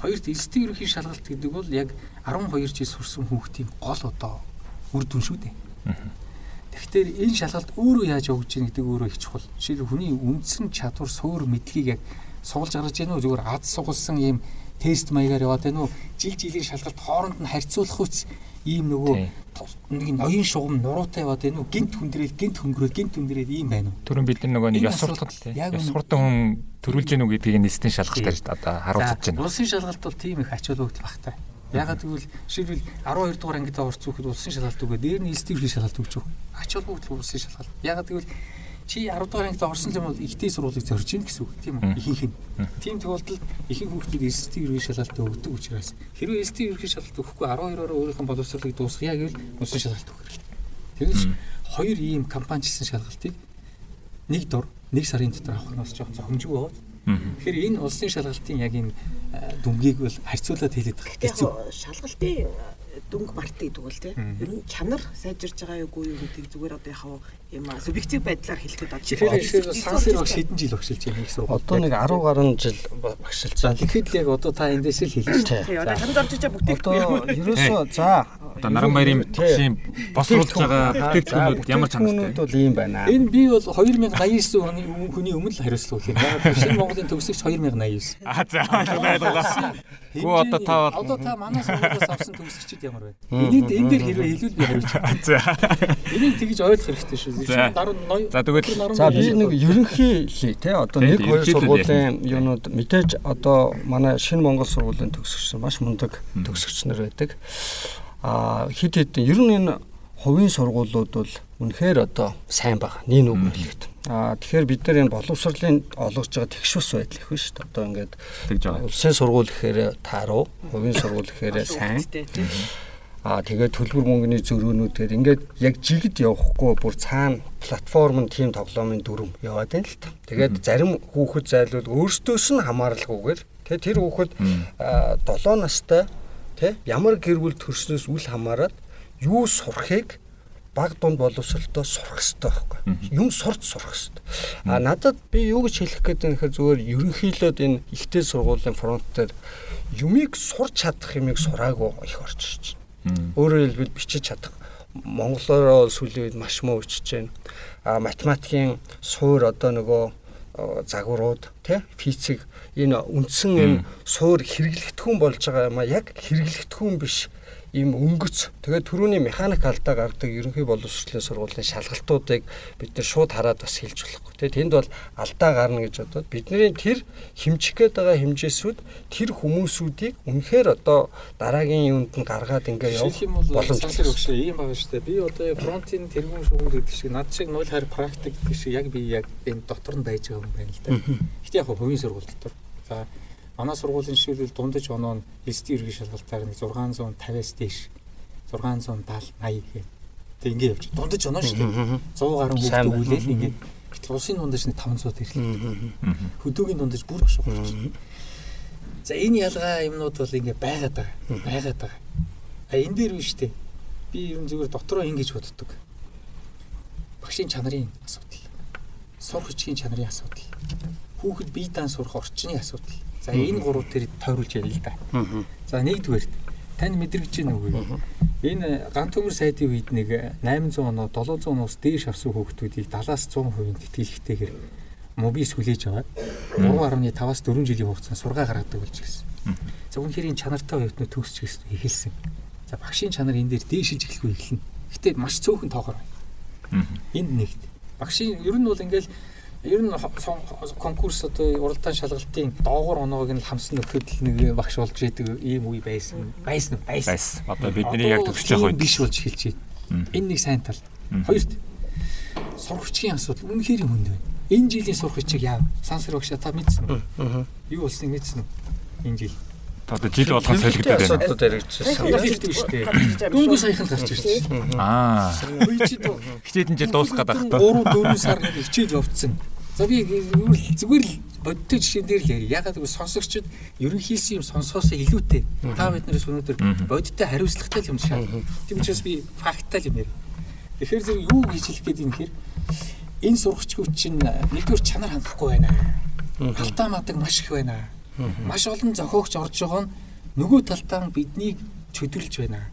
[0.00, 1.92] Хоёрт элстийн ерөнхий шалгалт гэдэг бол яг
[2.24, 4.40] 12 жил сурсан хүүхдийн гол одоо
[4.92, 5.54] үр дүн шүү дээ.
[6.72, 9.46] Тэгэхээр энэ шалгалт өөрөө яаж явж байгаа гэдэг өөрөө их чухал.
[9.60, 12.00] Жишээл хүний үндсэн чадвар, суур мэдлэгийг яг
[12.42, 14.38] суулж гаргаж яах нь зүгээр аз сугалсан ийм
[14.78, 15.90] тест маягаар яваад байна уу?
[16.18, 18.26] Жил жилийн шалгалт хооронд нь харьцуулах үс
[18.64, 19.14] ийм нөгөө
[19.92, 21.68] нэг ноён шугам нуруутай яваад байна уу?
[21.70, 23.98] Гинт хүндрэл, гинт хөнгөрөөл, гинт хүндрэл ийм байна уу?
[24.08, 26.38] Түрүүн бид нар нөгөө нэг ёс суртахад ёс суртан хүн
[26.80, 29.44] төрүүлж гэнүү гэдгийг нэстийн шалгалтаар одоо харуулж байна.
[29.44, 31.34] Улсын шалгалт бол тийм их ач холбогдол багтай.
[31.74, 35.98] Ягаад гэвэл жишээлбэл 12 дугаар ангид орц хүүхэд улсын шалгалт үгээ дээр нь элстийн шалгалт
[35.98, 36.26] өгч өг.
[36.54, 37.70] Ач холбогдол улсын шалгалт.
[37.82, 38.30] Ягаад гэвэл
[38.86, 41.52] чи 10 дугаар ангид орсон юм бол ихтэй сургуулийг зорж ийн гэсэн үг.
[41.64, 41.96] Тийм үү?
[41.96, 42.34] Ихэнх нь.
[42.80, 45.88] Тийм тохиолдолд ихэнх хүүхдүүд эсэлтийн ерөнхий шалгалт өгдөг учраас
[46.18, 50.52] хэрвээ эсэлтийн ерөнхий шалгалт өгөхгүй 12-оор өөрийнх нь боловсролыг дуусгая гэвэл улсын шалгалт өгөх хэрэгтэй.
[51.00, 51.22] Тэгээс
[51.74, 53.34] хоёр ийм компаничлсан шалгалтыг
[54.28, 58.64] нэг дор нэг сарын дотор авах нь бас жоохон зохимжгүй байна Тэгэхээр энэ улсын шалгалтын
[58.64, 58.92] яг энэ
[59.60, 61.50] дүнгийг бол харьцуулаад хэлээд байгаа хэцүү.
[61.68, 62.48] Шалгалтын
[63.12, 66.90] дүнг барт гэдэг бол тийм ер нь чанар сайжирж байгаа юу юу гэдэг зүгээр одоо
[66.96, 67.20] яхав
[67.54, 71.42] юм а субъектив байдлаар хэлэхэд одоо тэгэхээр сансэр баг хэдэн жил багшилж байгаа юм гэсэн
[71.44, 71.50] үг.
[71.54, 73.78] Одоо нэг 10 гаруй жил багшилж байгаа.
[73.78, 75.66] Тэгэхэд л яг одоо та эндээс л хэлж байна.
[75.66, 77.22] Тийм одоо ханд орж иж байгаа бүтээгдэхүүн.
[77.22, 78.10] Одоо ерөөсөө за
[78.54, 79.74] одоо Наранбаярын багшийн
[80.14, 80.84] босруулж байгаа
[81.14, 83.06] бүтээгдэхүүнүүд ямар чанартай бол ийм байна.
[83.06, 84.82] Энэ би бол 2089 оны
[85.14, 86.18] хүний өмнө л хариуцлага өгөх юм.
[86.58, 88.18] Шинэ Монголын төгсөгч 2089.
[88.30, 89.74] Аа за ойлголоо.
[90.14, 93.18] Гүү одоо та бол одоо та манай сургуулиас авсан төгсөгчд ямар байна?
[93.34, 95.18] Энийг энэ дээр хэрвээ хэлвэл би хариулж байна.
[95.26, 95.38] За.
[96.14, 97.32] Энийг тэгж ойлгох хэрэгтэй шүү.
[97.46, 104.18] За тэгвэл за би нэг ерөнхий те одоо нэг хоёр сургуулийн юунууд мэдээж одоо манай
[104.18, 107.36] шинэ Монгол сургуулийн төгсөгч маш мундаг төгсөгч нар байдаг.
[108.22, 109.78] А хит хит ер нь энэ
[110.24, 113.04] хувийн сургуулиуд бол үнэхээр одоо сайн баг.
[113.06, 113.82] Нин үг хэлэхэд.
[114.08, 117.68] Аа тэгэхээр бид нар энэ боловсролын олгож байгаа тэгш ус байдал их шүү дээ.
[117.68, 118.12] Одоо ингээд
[118.48, 118.84] тэгж байгаа.
[118.88, 122.00] Улсын сургууль гэхээр тааруу, хувийн сургууль гэхээр сайн.
[123.24, 129.00] Аа тэгээд төлбөр мөнгөний зөрүүнүүдээр ингээд яг жигд явахгүй бүр цаана платформ нь тийм тоглоомын
[129.00, 130.12] дүрм яваад байна л та.
[130.28, 134.30] Тэгээд зарим хүүхэд зайлуул өөрсдөөс нь хамааралгүйгээр тэгээд тэр хүүхэд
[135.24, 136.04] 7 настай
[136.60, 138.76] тий ямар гэр бүл төрснөөс үл хамааран
[139.24, 140.20] юу сурахыг
[140.76, 142.80] баг дунд боловсролтой сурах хэрэгтэй байхгүй.
[143.08, 147.52] Юм сурч сурах хэрэгтэй а надад би юу гэж хэлэх гээд байна гэхээр зүгээр ерөнхийдөө
[147.56, 149.32] энэ ихтэй сургуулийн фронт дээр
[149.96, 152.83] юмыг сурч чадах юмыг сураагүй их байна
[153.36, 154.52] өөрөөр хэлбэл бичиж чадах.
[154.94, 157.30] Монголоор сүлийн үед маш муу бичиж байна.
[157.84, 160.04] А математикийн суур одоо нөгөө
[160.86, 162.46] загварууд тий физик
[162.78, 165.84] энэ үндсэн энэ суур хэрэглэгдэхүүн болж байгаа юм а?
[165.84, 167.26] Яг хэрэглэгдэхүүн биш
[167.74, 172.46] ийм өнгөц тэгээд түрүүний механик алдаа гаргадаг ерөнхий боловсролын сургуулийн шалгалтуудыг
[172.78, 174.32] бид нэр шууд хараад бас хэлж болохгүй.
[174.38, 174.88] Тэгээд тэнд бол
[175.18, 177.02] алдаа гарна гэж бодоод бидний тэр
[177.34, 178.78] хэмжих гээд байгаа хэмжээсүүд
[179.10, 181.10] тэр хүмүүсүүдийг үнэхээр одоо
[181.42, 183.18] дараагийн юунд нь гаргаад ингээ явах
[183.50, 185.08] боломж сансар өгшөө ийм байгаа шүү дээ.
[185.10, 188.86] Би одоо фронтын тэргүүн шугам гэдэг шиг над шиг нуль харь практик гэдэг шиг яг
[188.94, 190.94] би яг энэ дотор нь байж байгаа юм байна л да.
[191.42, 192.54] Гэтэ яг хувийн сургууль дотор.
[192.86, 193.02] За
[193.56, 197.86] Манай сургуулийн жишээлбэл дундаж оноо нь эсдийн ерхий шалгалтаар нэг 650-аас дээш
[198.50, 199.86] 670 80 гэх.
[200.42, 200.90] Тэг ингэ явж.
[200.90, 201.70] Дундаж оноо шүү дээ.
[202.18, 203.50] 100 гаруй хүүхдүүд үлээл ингэ.
[203.94, 205.46] Гэтэл усын дундаж нэг 500 тэрлээ.
[206.42, 207.94] Хөдөөгийн дундаж бүр болж байна.
[209.06, 211.14] За энэ ялгаа юмнууд бол ингэ байгаад байгаа.
[211.46, 212.00] Байгаад байгаа.
[212.70, 213.54] А энэ дээр биш үү?
[214.10, 215.70] Би ер нь зүгээр дотроо ингэж боддог.
[217.22, 218.42] Багшийн чанарын асуудал.
[219.22, 220.42] Сурах хүчгийн чанарын асуудал.
[221.22, 224.92] Хүүхэд бие даан сурах орчны асуудал За энэ гурав дээр тойруулж ярил л да.
[225.64, 226.28] За нэгдүгээр
[226.76, 227.72] тань мэдрэгч уу?
[228.44, 233.80] Энэ ганц төмөр сайдын үед нэг 800 оноо 700 оноос дээш авсан хүүхдүүдийг 70-аас 100%
[233.80, 234.52] тэтгэлэгтэйгээр
[235.16, 236.08] мобис хүлээж аваад
[236.60, 239.24] 3.5-аас 4 жилийн хугацаанд сургаа гаргадаг болж ирсэн.
[239.88, 242.12] За үнэхээр энэ чанартай оюутнууд төгсч эхэлсэн.
[242.68, 244.62] За багшийн чанар энэ дээр дээшилж эхлэхгүй эхэлнэ.
[244.92, 246.84] Гэтэ маш цөөхөн тоогоор байна.
[247.16, 247.62] Энд нэгт.
[247.96, 249.08] Багшийн ер нь бол ингээл
[249.64, 249.90] Ер нь
[250.78, 255.64] конкурс одоо уралдаан шалгалтын доогор оноог нь хамсан нөхөд л нэг багш болж идэг ийм
[255.72, 256.36] үе байсан.
[256.44, 256.76] Байсан?
[256.84, 257.40] Байсан.
[257.48, 259.56] Одоо бидний яг төгсөж байгаа үед биш болж эхэлж
[259.88, 260.04] байна.
[260.12, 260.76] Энэ нэг сайн тал.
[261.24, 261.56] Хоёрт
[262.60, 264.20] сургачгийн асуудал үнэхээр хүнд байна.
[264.52, 265.64] Энэ жилийн сургачийг яав?
[265.80, 267.00] Сансар багшаа та мэдсэн үү?
[267.72, 269.08] Юу болсныг мэдсэн үү?
[269.08, 269.36] Энэ жил.
[269.88, 271.08] Одоо жил болгон солигдоод байна.
[271.08, 272.04] асуудлууд яригдчихсан.
[272.20, 273.32] Хэлдэг шүү дээ.
[273.32, 274.76] Дөнгөж саяхан гарч ирсэн.
[274.76, 275.32] Аа.
[275.64, 277.56] Дөө Хичээдэн жил дуусгаад байх та.
[277.60, 279.32] 3 4 сар хичээж явцсан.
[279.74, 281.12] За би зүгээр л
[281.42, 282.62] бодтой жишээн дээр л яа.
[282.62, 283.42] Ягаад гэвэл сонсогчд
[283.82, 285.42] ерөнхийдсэн юм сонсоосоо илүүтэй.
[285.74, 288.22] Та биднээс өнөөдөр бодтой хариуцлагатай юм шаа.
[288.70, 290.14] Тийм учраас би факттай юм ярив.
[290.78, 292.30] Тэгэхээр зэрэг юу гэж хэлэх гээд юм хэр
[293.26, 295.70] энэ сургачгүй чинь нэгдүгээр чанар хангахгүй байна.
[296.38, 297.90] Халтаа мадаг маш их байна.
[298.46, 299.92] Маш олон зохиогч орж байгаа нь
[300.38, 301.58] нөгөө талдаа биднийг
[301.92, 302.70] чөдөрлж байна.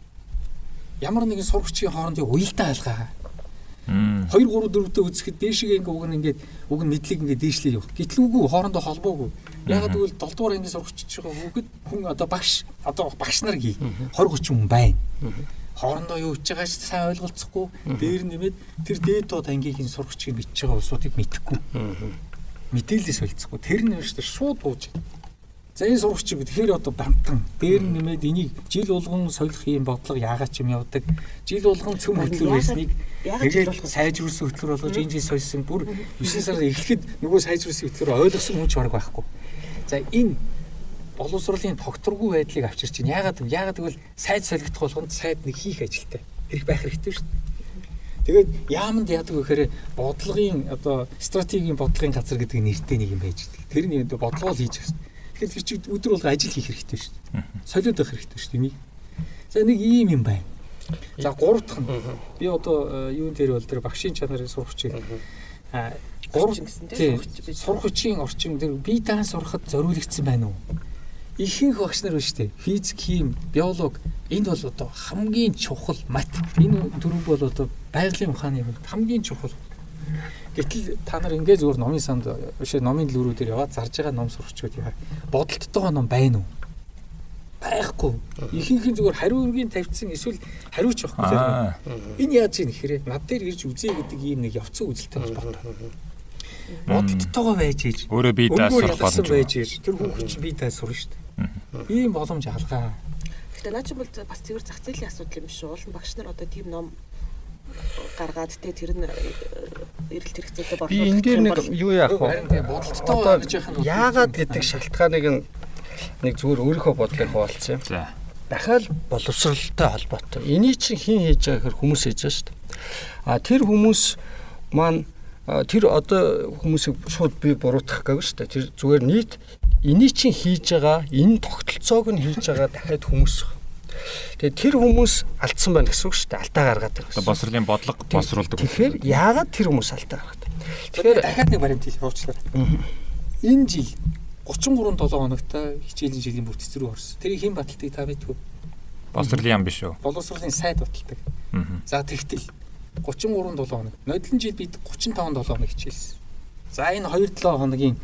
[1.01, 3.09] Ямар нэгэн сургачийн хоорондын уялдаа алгаа.
[3.87, 7.75] 2 3 4 дэ үзэхэд дээшгээ ингээ уг нь ингээд уг нь мэдлэг ингээ дээшлээ
[7.75, 7.89] явах.
[7.97, 9.29] Гэтэл үгүй хоорондоо холбоогүй.
[9.65, 12.51] Ягаад гэвэл 7 дугаар ангийн сургачж байгаа хүүхэд хүн одоо багш
[12.85, 13.75] одоо багш нар gie
[14.13, 14.97] 20 30 хүн байна.
[15.81, 17.65] Хоорондоо юу хийж байгааг сайн ойлголцохгүй.
[17.97, 21.57] Дээр нэмээд тэр дээд доод ангийн сургачийг мэдж байгаа улсуудыг мэдэхгүй.
[22.71, 23.59] Мэдээлэлээс солилцохгүй.
[23.59, 24.93] Тэр нь шүү дээ шууд бууж.
[25.75, 30.19] За энэ сургачийг тэгэхээр одоо бантан дээр нь нэмээд энийг жил болгон солих юм бодлого
[30.19, 31.03] яагаад ч юм явдаг.
[31.47, 35.85] Жил болгон цөм хөтлөр байсныг Тэгээд сайжруулсан хөтлөр болгож энэ жил сольсон бүр
[36.17, 39.23] 9 сар эхлэхэд нөгөө сайжруулсан хөтлөр ойлгосон хүн ч бараг байхгүй.
[39.85, 40.35] За энэ
[41.21, 43.53] боловсролын тогтворгүй байдлыг авчирч чинь яагаад вэ?
[43.53, 46.25] яагаад гэвэл сайд солигдох болгонд сайд нэг хийх ажилтай.
[46.49, 48.25] Хэрэг байх хэрэгтэй шүү дээ.
[48.25, 49.63] Тэгээд яаманд яадаг вэ гэхээр
[49.93, 53.69] бодлогын одоо стратегийн бодлогын газар гэдэг нэртэй нэг юм байж байгаа.
[53.69, 55.10] Тэр нь бодлого л хийж дээ.
[55.41, 57.65] Тэгэхээр тэр чинь өдөр болго ажил хийх хэрэгтэй шүү дээ.
[57.65, 58.59] Солиод байх хэрэгтэй шүү дээ.
[58.61, 58.75] Энийг.
[59.49, 60.45] За нэг ийм юм байна.
[61.17, 61.89] За гурав дахь нь
[62.37, 65.01] би одоо э, юун дээр бол тэр багшийн чанарын сургачийг
[65.73, 65.97] а
[66.29, 70.57] гурав гэсэн тий, тийм сургачийн орчин дээр бие даан сурахад зориулагдсан байна уу?
[71.41, 72.51] Ихэнх багш нар шүү дээ.
[72.61, 73.97] Физик, хим, биолог
[74.29, 76.29] энд бол одоо хамгийн чухал мат.
[76.61, 79.49] Энэ дөрөв бол одоо байгалийн ухааны хамгийн чухал.
[80.55, 82.27] Гэтэл та нар ингээ зүгээр номын санд
[82.59, 84.91] биш номын лүрүүдээр яваад зарж байгаа ном сурчуд яа.
[85.31, 86.47] Бодолттойгоо ном байна уу?
[87.61, 88.13] Байхгүй.
[88.51, 90.41] Ихэнх нь зүгээр хариу үргийн тавьсан эсвэл
[90.75, 91.23] хариуч байхгүй.
[91.23, 91.77] Аа.
[92.17, 95.93] Энэ яаж ийм нэхэрэ над дээр ирж үзье гэдэг ийм нэг явцсан үзэлтэй холбоотой.
[96.87, 97.99] Бодолттойгоо байж ээж.
[98.09, 99.29] Өөрөө бие Өнгөө сурах боломж.
[99.29, 99.71] байж ээж.
[99.85, 101.95] Тэр хүүхэд чинь бие даас сурна шүү дээ.
[101.95, 102.91] Ийм боломж алгаа.
[103.55, 105.69] Гэхдээ наа чи бол бас цэвэр зах зээлийн асуудал юм шүү.
[105.75, 106.85] Олон багш нар одоо тийм ном
[108.17, 109.11] гаргаад те тэр нь э,
[110.11, 110.91] эрэлт хэрэгцээтэй борлуулах.
[110.91, 112.53] Би энэ дээр нэг юу яах Харин вэ?
[112.53, 115.25] тийм бодолттойгоо гэж яхах нь Яагаад гэдэг шалтгааныг
[116.25, 117.81] нэг зүгээр өөрийнхөө бодлыг хуваалцсан юм.
[117.87, 118.13] За.
[118.51, 120.43] дахиад боловсралтай холбоотой.
[120.43, 122.57] Эний чинь хэн хийж байгаа гэхээр хүмүүс хийж байгаа шүү дээ.
[123.23, 124.01] А тэр хүмүүс
[124.75, 125.07] маань
[125.71, 128.51] тэр одоо хүмүүсийг шууд би буруутгах гээгүй шүү дээ.
[128.51, 129.39] Тэр зүгээр нийт
[129.87, 133.35] эний чинь хийж байгаа энэ тогтолцоог нь хийж байгаа дахиад хүмүүс.
[134.39, 136.41] Тэгээ тэр хүмүүс алдсан байна гэсэн үг шүү дээ.
[136.41, 137.11] Алдаа гаргаад байна.
[137.11, 138.57] Одоо босрлын бодлого босруулдаг.
[138.59, 140.55] Тэгэхээр яагаад тэр хүмүүс алдаа гаргаад байна?
[140.91, 142.43] Тэгэхээр дахиад нэг баримт хэлэх уучлаарай.
[143.41, 143.89] Энэ жил
[144.45, 147.17] 33 7 хоногтой хичээлийн жилийн бүтц рүү орсон.
[147.21, 148.35] Тэрийг хэн баталтыг та мэдгүй.
[149.13, 149.95] Босрлын юм биш үү?
[150.01, 151.19] Боловсролын сайд баталдаг.
[151.53, 151.81] Аа.
[151.85, 152.49] За тэгтэл
[153.05, 153.93] 33 7 хоног.
[154.05, 156.17] Нодлон жил бид 35 7 хоног хичээлсэн.
[156.71, 157.95] За энэ 2 7 хоногийн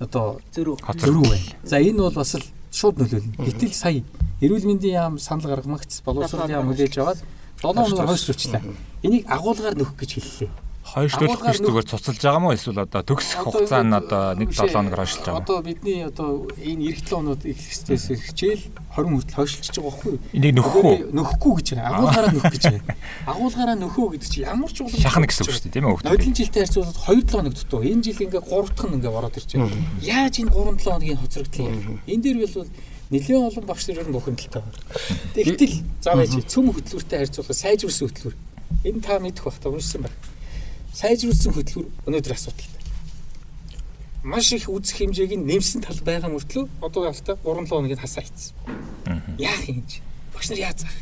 [0.00, 0.76] одоо зөрүү.
[0.82, 1.52] зөрүү байна.
[1.62, 3.36] За энэ бол бас л шууд нөлөөлнө.
[3.38, 4.02] Гэтэл сая
[4.40, 7.20] эрүүл мэндийн яам санал гаргамагц боловсролын яам хүлээж аваад
[7.62, 8.62] 7 хоног хойшлуулчлаа.
[9.06, 10.50] Энийг агуулгаар нөхөх гэж хэллээ.
[10.92, 14.76] Хойшлуулах Агуулгаар гэж зүгээр цуцалж байгаа мó эсвэл одоо төгсөх хугацаа нь одоо 1 7
[14.76, 15.40] хоног хойшлж байгаа.
[15.40, 20.10] Одоо бидний одоо энэ эх 7 хоноод их хэвчээс хичээл 20 хүртэл хойшлж байгаа байхгүй
[20.12, 20.20] юу?
[20.36, 20.96] Энийг нөхөх үү?
[21.16, 21.96] Нөхгүй гэж байгаа.
[21.96, 22.96] Агуулгаараа нөхөх гэж байгаа.
[23.32, 26.04] Агуулгаараа нөхөө гэдэг чинь ямар ч улам Шахна гэсэн үг шүү дээ тийм ээ хөөе.
[26.12, 27.80] Нодлон жилтэй харьцуулаад 2 7 хоног дутуу.
[27.80, 29.80] Энэ жил ингээ 3 дахь нь ингээ ороод ирж байна.
[30.04, 31.68] Яаж энэ 3 7 хоногийн хоцрогдлоо?
[32.04, 32.68] Энэ дээр бол
[33.08, 34.80] нэлээд олон багш нар нь бухимдалтай байна.
[35.32, 35.74] Тэгтэл
[36.04, 38.36] заа байж цөм хөтлөртэй харьцуулахад сайжруулсан хөтлөр.
[38.84, 40.31] Энэ та мэдэх бах та уншсан байна.
[40.92, 42.80] Сайжруулсан хөтлөр өнөөдөр асуудалтай.
[44.22, 48.22] Маш их үзэх хэмжээг нь нэмсэн тал байгаа мөртлөө одоо ялтаа 3 7 хоногийг хасаа
[48.22, 48.54] ийцсэн.
[49.38, 49.98] Яах юм чи?
[50.34, 50.98] Багш нар яаж заах?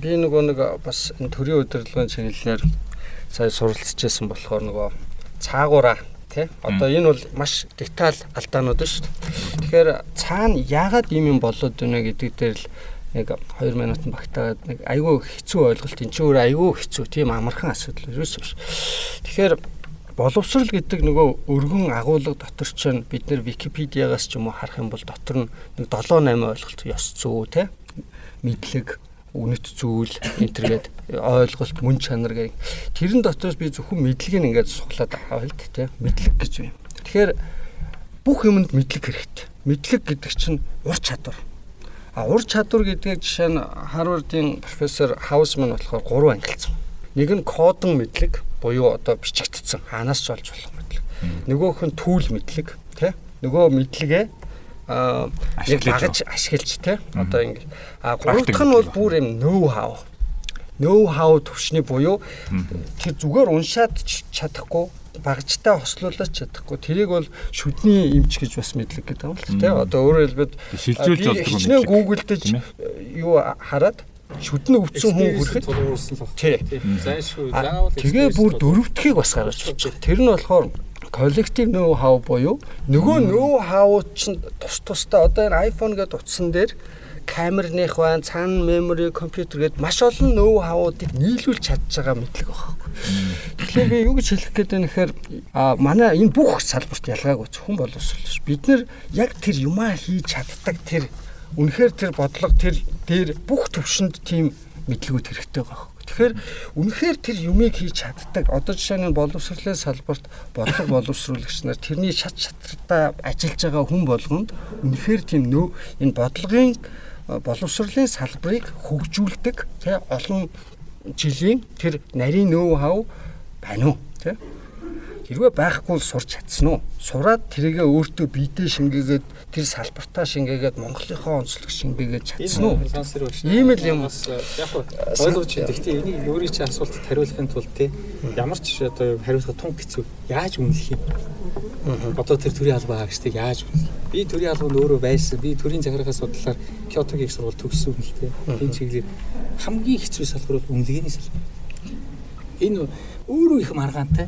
[0.00, 2.62] би нөгөө нэг бас энэ төрийн удирдлагын чиглэлээр
[3.30, 4.88] сая суралцчихсан болохоор нөгөө
[5.42, 5.98] цаагаараа
[6.30, 9.14] тий одоо энэ бол маш деталь алдаанууд шүү дээ.
[9.66, 12.64] Тэгэхээр цаана яагаад ийм юм болоод байна гэдэг дээр л
[13.14, 17.74] нэг 2 минутанд багтаагаад нэг айгүй хэцүү ойлголт энэ ч өөр айгүй хэцүү тийм амархан
[17.74, 18.54] асуудал ерөөс биш.
[19.26, 19.54] Тэгэхээр
[20.20, 24.92] боловсрал гэдэг нөгөө өргөн агуулга дотор ч бид нэр Википедиагаас ч юм уу харах юм
[24.92, 27.66] бол дотор нь нэг 7 8 ойлголт ёс зүй тий
[28.44, 29.00] мэдлэг
[29.34, 32.54] үнэт зүйл энтергээд ойлголт мөн чанар гэх
[32.98, 36.74] тэрэн дотроос би зөвхөн мэдлэгийг ингээд суглаад аваа л дээ мэдлэг гэж юм.
[37.06, 37.32] Тэгэхээр
[38.26, 39.46] бүх юмд мэдлэг хэрэгтэй.
[39.64, 41.38] Мэдлэг гэдэг чинь ур чадвар.
[42.14, 46.74] А ур чадвар гэдэг жишээ нь Харвардын профессор Хаусман болохоор гурван ангилсан.
[47.14, 51.02] Нэг нь кодон мэдлэг буюу одоо бичигдсэн хаанаас ч олж болох мэдлэг.
[51.46, 53.14] Нөгөөх нь түүл мэдлэг тий.
[53.46, 54.24] Нөгөө мэдлэгээ
[54.90, 55.30] аа
[55.70, 56.98] нэг багаж ашиглаж тий.
[57.14, 57.62] Одоо ингэ.
[58.02, 60.02] А гурав дахь нь бол бүр юм ноу хау.
[60.82, 62.18] Ноу хау төвшний буюу
[62.98, 63.94] тэр зүгээр уншаад
[64.34, 66.78] чадахгүй багжтай хослуулаад чадахгүй.
[66.78, 69.70] Тэрийг бол шүдний эмч гэж бас мэдлэг гэдэг юм л тий.
[69.70, 71.50] Одоо өөрөөр хэлбэл шилжүүлж болдог юм.
[71.50, 72.42] Хичнээн гуглдэж
[73.18, 73.98] юу хараад
[74.38, 75.66] шүдэн өвдсөн хүн хүрэхэд
[76.38, 76.56] тий.
[76.62, 79.98] Тэгээ бүр дөрөвдөхийг бас гаргаж болчих.
[79.98, 80.70] Тэр нь болохоор
[81.10, 86.54] коллектив ноу хау буюу нөгөө ноу хау чинь тус тустай одоо энэ iPhone гэдэг утсан
[86.54, 86.70] дээр
[87.30, 92.74] камерных байна, цаана memory, компьютер гэдэг маш олон ноу хауудыг нийлүүлж чадж байгаа мэдлэг байхгүй.
[93.62, 95.12] Тэгэхээр би юу гэж хэлэх гээд байна гэхээр
[95.78, 98.42] манай энэ бүх салбарт ялгаагүй хүн боловсрол ш.
[98.42, 101.06] Бид нэр яг тэр юмаа хийж чаддаг тэр
[101.54, 102.74] үнэхээр тэр бодлого тэр
[103.06, 104.50] дээр бүх төвшөнд тийм
[104.90, 105.90] мэдлэгүүд хэрэгтэй байгаа.
[106.10, 106.34] Тэгэхээр
[106.74, 108.50] үнэхээр тэр юмыг хийж чаддаг.
[108.50, 114.50] Одоо жишээ нь боловсролын салбарт бодлого боловсруулагч нар тэрний шат шатартаа ажиллаж байгаа хүн болгонд
[114.82, 115.70] үнэхээр тийм нөө
[116.02, 116.74] энэ бодлогын
[117.38, 120.48] боловсролын салбарыг хөгжүүлдэг тий олон
[121.16, 122.98] жилийн тэр нарийн нөө хав
[123.62, 124.34] байна уу тий
[125.30, 131.46] хэрвээ байхгүй бол сурч чадсан уу сураад тэрийгэ өөртөө биедээ шингээгээд тэр салбартаа шингээгээд Монголынхоо
[131.46, 132.82] онцлог шингээгээд чадсан уу.
[133.46, 134.02] Ийм л юм.
[134.10, 135.70] бас яг ойлгож байна.
[135.70, 137.94] Гэхдээ энийг өөрийн чинь асуултад хариулахын тулд те
[138.34, 140.02] ямар ч одоо хариулах тун хэцүү.
[140.26, 141.02] Яаж үнэлэх юм?
[142.18, 144.10] Одоо тэр төрийн албаа агчдыг яаж үнэлэх?
[144.10, 145.38] Би төрийн албанд өөрөө байсан.
[145.38, 146.58] Би төрийн захиргааны судлаар
[146.90, 148.34] Киотогийн их сургууль төгссөн л те.
[148.50, 149.06] Энэ чиглэлээр
[149.62, 151.42] хамгийн хэцүү салбар бол үнэлгээний салбар.
[152.60, 152.90] Энэ
[153.30, 154.26] өөрөө их маргаантай.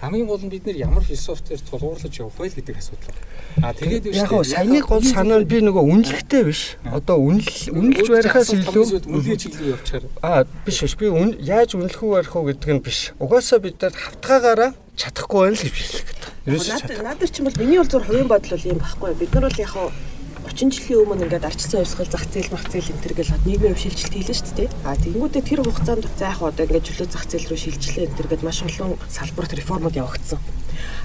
[0.00, 3.18] Хамгийн гол нь бид нэр ямар философиэр тулгуурлаж явах вэ гэдэг асуудал.
[3.58, 6.78] А тэгээд биш яг гоо саяны гол санаа нь би нөгөө үнэлэхтэй биш.
[6.86, 10.04] Одоо үнэл үнэлж барихаас илүү үнэлгээ чиглэл явуулчаар.
[10.22, 11.10] аа биш биш би
[11.42, 13.10] яаж үнэлэх үү барих уу гэдэг нь биш.
[13.18, 16.26] Угаасаа бид нар хавтгаагаараа чадахгүй байна л гэж хэлэх гэдэг.
[16.46, 17.02] Наад чадахгүй.
[17.02, 19.10] наад чинь бол миний бол зур хувийн бодол бол юм байхгүй.
[19.18, 19.90] Бид нар бол яг хаа
[20.48, 23.76] 30 жилийн өмнө ингээд арчсан хувьсгал зах зээл мах зээл энэ төр гэл хад нийгмийн
[23.76, 24.68] хөв шилжилт хийлээ шүү дээ.
[24.88, 28.28] А тэгэнгүүтээ тэр хугацаанд за яг одоо ингээд чөлөө зах зээл рүү шилжлээ энэ төр
[28.32, 30.40] гэд маш олон салбарт реформуд явагдсан.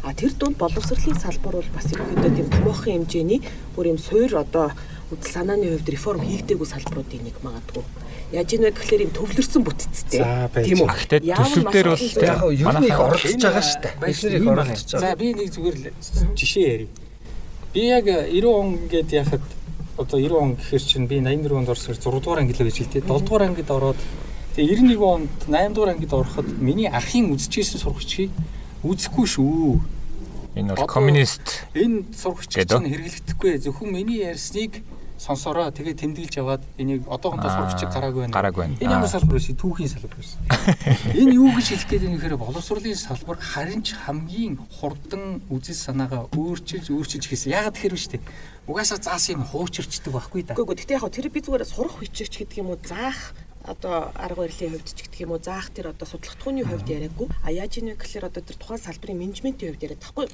[0.07, 3.39] А тэр дунд боловсролын салбар бол бас ерөнхийдөө тийм томоохон хэмжээний
[3.75, 4.71] бүр юм суур одоо
[5.11, 7.83] үдл санааны хувьд реформ хийгдээгүй салбаруудын нэг магадгүй.
[8.31, 10.23] Яаж ийм вэ гэхлээр юм төвлөрсөн бүтцтэй.
[10.55, 10.89] Тийм үү?
[10.89, 13.93] А, гэтээ Яавал төсөв маш дээр олон бол Яг нь их оролцож байгаа шүү дээ.
[13.99, 14.51] Бид байна.
[14.55, 15.03] оролцож байгаа.
[15.03, 15.85] За би нэг зүгээр л
[16.33, 16.89] жишээ ярив.
[17.73, 19.41] Би яг 90 он гээд яхад
[19.97, 23.01] одоо 90 он гэхэр чинь би 84 онд орсоор 6 дугаар анги л байж хэлтэй.
[23.01, 23.97] 7 дугаар ангид ороод
[24.53, 28.29] тэгээ 91 онд 8 дугаар ангид ороход миний ахын үзчихсэн сурагчийг
[28.85, 29.81] үзэхгүй шүү.
[30.53, 32.77] Энэ бол коммунист Энэ Гэдэг.
[32.77, 33.57] чинь хэрэглэгдэхгүй.
[33.57, 34.85] Зөвхөн миний ярьсныг
[35.23, 38.35] сонсороо тэгээ тэмдэглэж аваад энийг одоохондоо Аа, сурагчийг гараагүй байна.
[38.35, 38.75] гараагүй байна.
[38.83, 39.55] Энэ ямар салбар вэ?
[39.55, 40.39] Түүхийн салбар байсан.
[41.23, 46.27] Энэ юу гэж хэлэх гээд байна гэхээр боловсролын салбар харин ч хамгийн хурдан үзэл санаагаа
[46.35, 47.55] өөрчилж өөрчилж хийсэн.
[47.55, 48.19] Яагаад тэгэхээр вэ штэ?
[48.67, 50.55] Угаасаа заасан юм хуучирчдаг байхгүй да.
[50.59, 54.75] Үгүй гэхдээ яг тэр би зүгээр сурах хүчирч гэдэг юм уу заах одоо арга барилын
[54.75, 57.95] хувьд ч гэдэг юм уу заах тэр одоо судлагдхууны хувьд яриаггүй а яаж ийм вэ
[57.95, 60.27] гэхээр одоо тэр тухайн салбарын менежментийн хувьд яриад тахгүй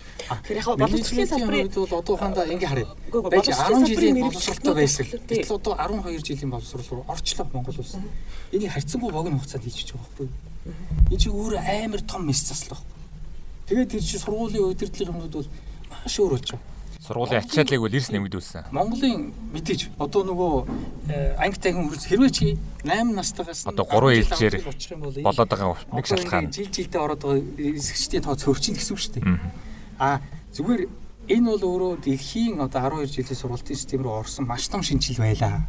[0.50, 2.88] тэр яг боловсролын салбарын хувьд бол одоохондоо ингээ харъя.
[3.14, 5.06] Байж боловсролын 10 жилийн салбарын боловсролтой байсан.
[5.30, 7.94] Гэтэл одоо 12 жилийн боловсрол руу орчлоо Монгол улс.
[8.52, 10.30] Энийг харьцангуй богино хугацаанд хийчих жоох байхгүй.
[11.14, 12.82] Энэ чинь өөр амар том мэс заслах.
[13.70, 15.50] Тэгээд тэр чинь сургуулийн удирдлага юмнууд бол
[15.94, 16.79] маш өөр болж байгаа.
[17.10, 18.70] Сургуулийн ачааллыг бол эрс нэмэгдүүлсэн.
[18.70, 20.54] Монголын мэдээж одоо нөгөө
[21.10, 22.46] э, анги тагин хөрс хэрвээ чи
[22.86, 25.78] 8 настайгаас Одоо гурван 10 жил, ээлжээр 10 жил очих юм бол энэ- болоод байгаа
[25.90, 26.46] нэг шалтгаан.
[26.54, 29.40] Жил жилдээ ороод байгаа эсэгчдийн тоо цөөрчин гэсэн үг шүү дээ.
[29.98, 30.22] А
[30.54, 30.82] зүгээр
[31.34, 35.66] энэ бол өөрөө дэлхийн одоо 12 жилийн сургалтын систем рүү орсон маш том шинжил байлаа.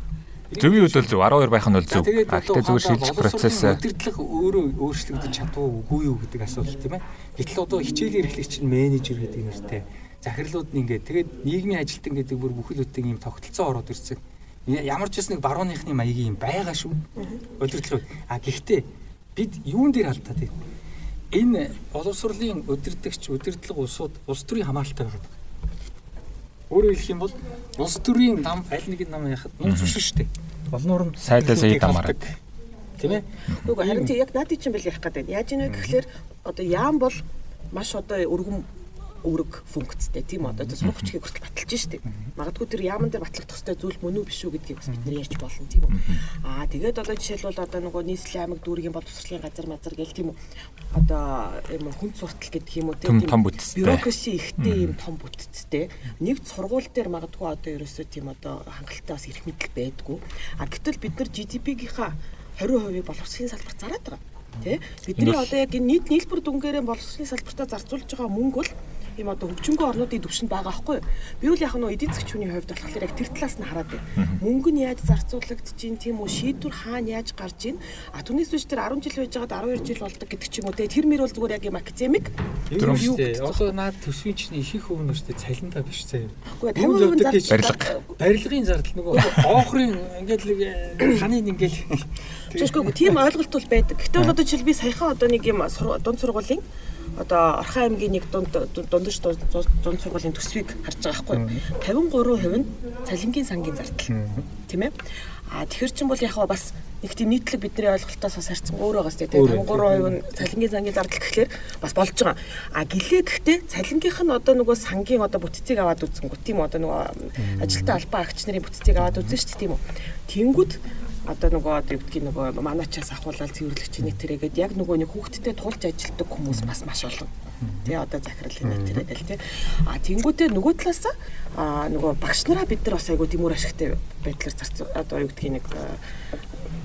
[0.50, 2.02] Зөвийн үед бол зөв 12 байх нь бол зөв.
[2.02, 7.02] гэтээ зүгээр шилжих процесс удирдлага өөрөө өөрчлөгдөж чадуу үгүй юу гэдэг асуудал тийм ээ.
[7.38, 9.82] Гэтэл одоо хичээлийн эрхлэгч нь менежер гэдэг нэртэй
[10.24, 14.18] захирлууд нь ингээд тэгээд нийгмийн ажилтан гэдэг бүр бүхэл бүтэн ийм тогтолцоо ороод ирсэн.
[14.68, 16.92] Ямар ч гэсэн нэг барууныхны маягийн юм байгаа шүү.
[17.60, 18.04] Удирдлага.
[18.28, 18.84] А гэхдээ
[19.34, 20.52] бид юун дээр алдаад байна?
[21.32, 25.24] Энэ боловсролын удирдагч удирдлага улсууд улс төрийн хамааралтай байгаа.
[26.68, 27.34] Өөрөөр хэлэх юм бол
[27.78, 30.28] улс төрийн нам аль нэг нам яхад нууц шүү дээ.
[30.70, 32.14] Олноор нь Сайдаа сая дамаараа.
[33.00, 33.22] Тийм ээ.
[33.64, 35.32] Үгүй харин яг наадын чинь бэл ярих гэдэг.
[35.32, 36.06] Яаж ийм вэ гэхээр
[36.44, 37.16] одоо яам бол
[37.72, 38.62] маш одоо өргөм
[39.24, 42.02] өрг функцтэй тийм одоо тэр сургачгийг хүртэл баталж штеп.
[42.36, 45.20] Магадгүй тэр яаман дээр батлагдах хэвээр зүйл мөн үү биш үү гэдгийг бас бид нэр
[45.20, 45.92] ярьж болно тийм үү.
[46.44, 50.36] Аа тэгээд одоо жишээлбэл одоо нөгөө нийслэлийн аймаг дүүргийн боловсролын газар мазар гэл тийм үү.
[50.96, 51.24] Одоо
[51.68, 53.78] юм хүн суртал гэдэг юм уу Том том бүтцтэй.
[53.84, 55.84] бюрокраси ихтэй юм том бүтцтэй.
[56.20, 60.18] Нэг сургууль дээр магадгүй одоо ерөөсөө тийм одоо хангалттай бас эрх мэдэл байдгүй.
[60.58, 62.12] А гэтэл бид нар GDP-гийнхаа
[62.60, 64.30] 20%-ийг боловсролын салбарт зараад байгаа.
[64.60, 68.70] Тэ бидний одоо яг нийт нийлбэр дүнгээрээ боловсролын салбартаа зарцуулж байгаа мөнгө бол
[69.20, 71.06] ийм одоо хөгжингөө орнуудын төвшөнд байгаа байхгүй юу?
[71.40, 74.06] Би бол яг нөө эдийн засгийн хувьд болохоор яг тэр талаас нь хараад байна.
[74.40, 77.76] Мөнгө нь яаж зарцуулагдаж гин тийм үү шийдвэр хаана яаж гарч гин
[78.16, 80.76] а түүнээс биш тэр 10 жил байж байгаад 12 жил болдог гэдэг ч юм уу
[80.76, 82.26] те тэр мөр бол зүгээр яг юм академик.
[82.72, 86.32] Юу юу одоо наад төсвийн чинь их их өвнө штэ цалиндаа биш заяа.
[86.58, 88.00] Үгүй 50% барилга.
[88.16, 89.92] барилгын зардал нөгөө оохрын
[90.24, 91.76] ингээд л ханыг ингээд
[92.50, 93.96] Тэгэхгүй тийм ойлголт бол байдаг.
[93.98, 95.62] Гэтэ бол одоо жишээл би саяхан одоо нэг юм
[96.02, 96.62] дунд сургуулийн
[97.18, 101.48] одоо Орхон аймгийн нэг дунд дундаж дунд сургуулийн төсвийг харж байгаа байхгүй.
[101.82, 102.66] 53% нь
[103.08, 104.06] цалингийн сангийн зардал.
[104.68, 104.92] Тийм ээ?
[105.50, 109.10] А тэгэхэр чин бол яг бас нэг тийм нийтлэг бидний ойлголтоос бас харьцан өөр байгаа
[109.10, 112.36] сте тийм 53% нь цалингийн сангийн зардал гэхлээр бас болж байгаа.
[112.76, 117.64] А гэлээ гэхдээ цалингийнх нь одоо нөгөө сангийн одоо бүтцийг аваад үзэнгүү тийм одоо нөгөө
[117.64, 119.80] ажилтаа албан агч нарын бүтцийг аваад үзэн шүү дээ тийм үү?
[120.28, 120.72] Тэнгүүд
[121.30, 125.86] одоо нөгөө одоо юу гэдгийг нөгөө маначаас ахуулаад цэвэрлэгч нэтрэгээд яг нөгөө нэг хүүхдтэй тулж
[125.86, 127.30] ажилтдаг хүмүүс бас маш олон.
[127.86, 129.38] Тэ одоо захирал нэтрэгээл тэ.
[129.86, 131.06] А тэнгуүтээ нөгөө талаас
[131.54, 133.94] а нөгөө багш нараа бид нар бас айгу тэмүр ашигтай
[134.26, 135.66] байдлаар зарц одоо юу гэдгийг нэг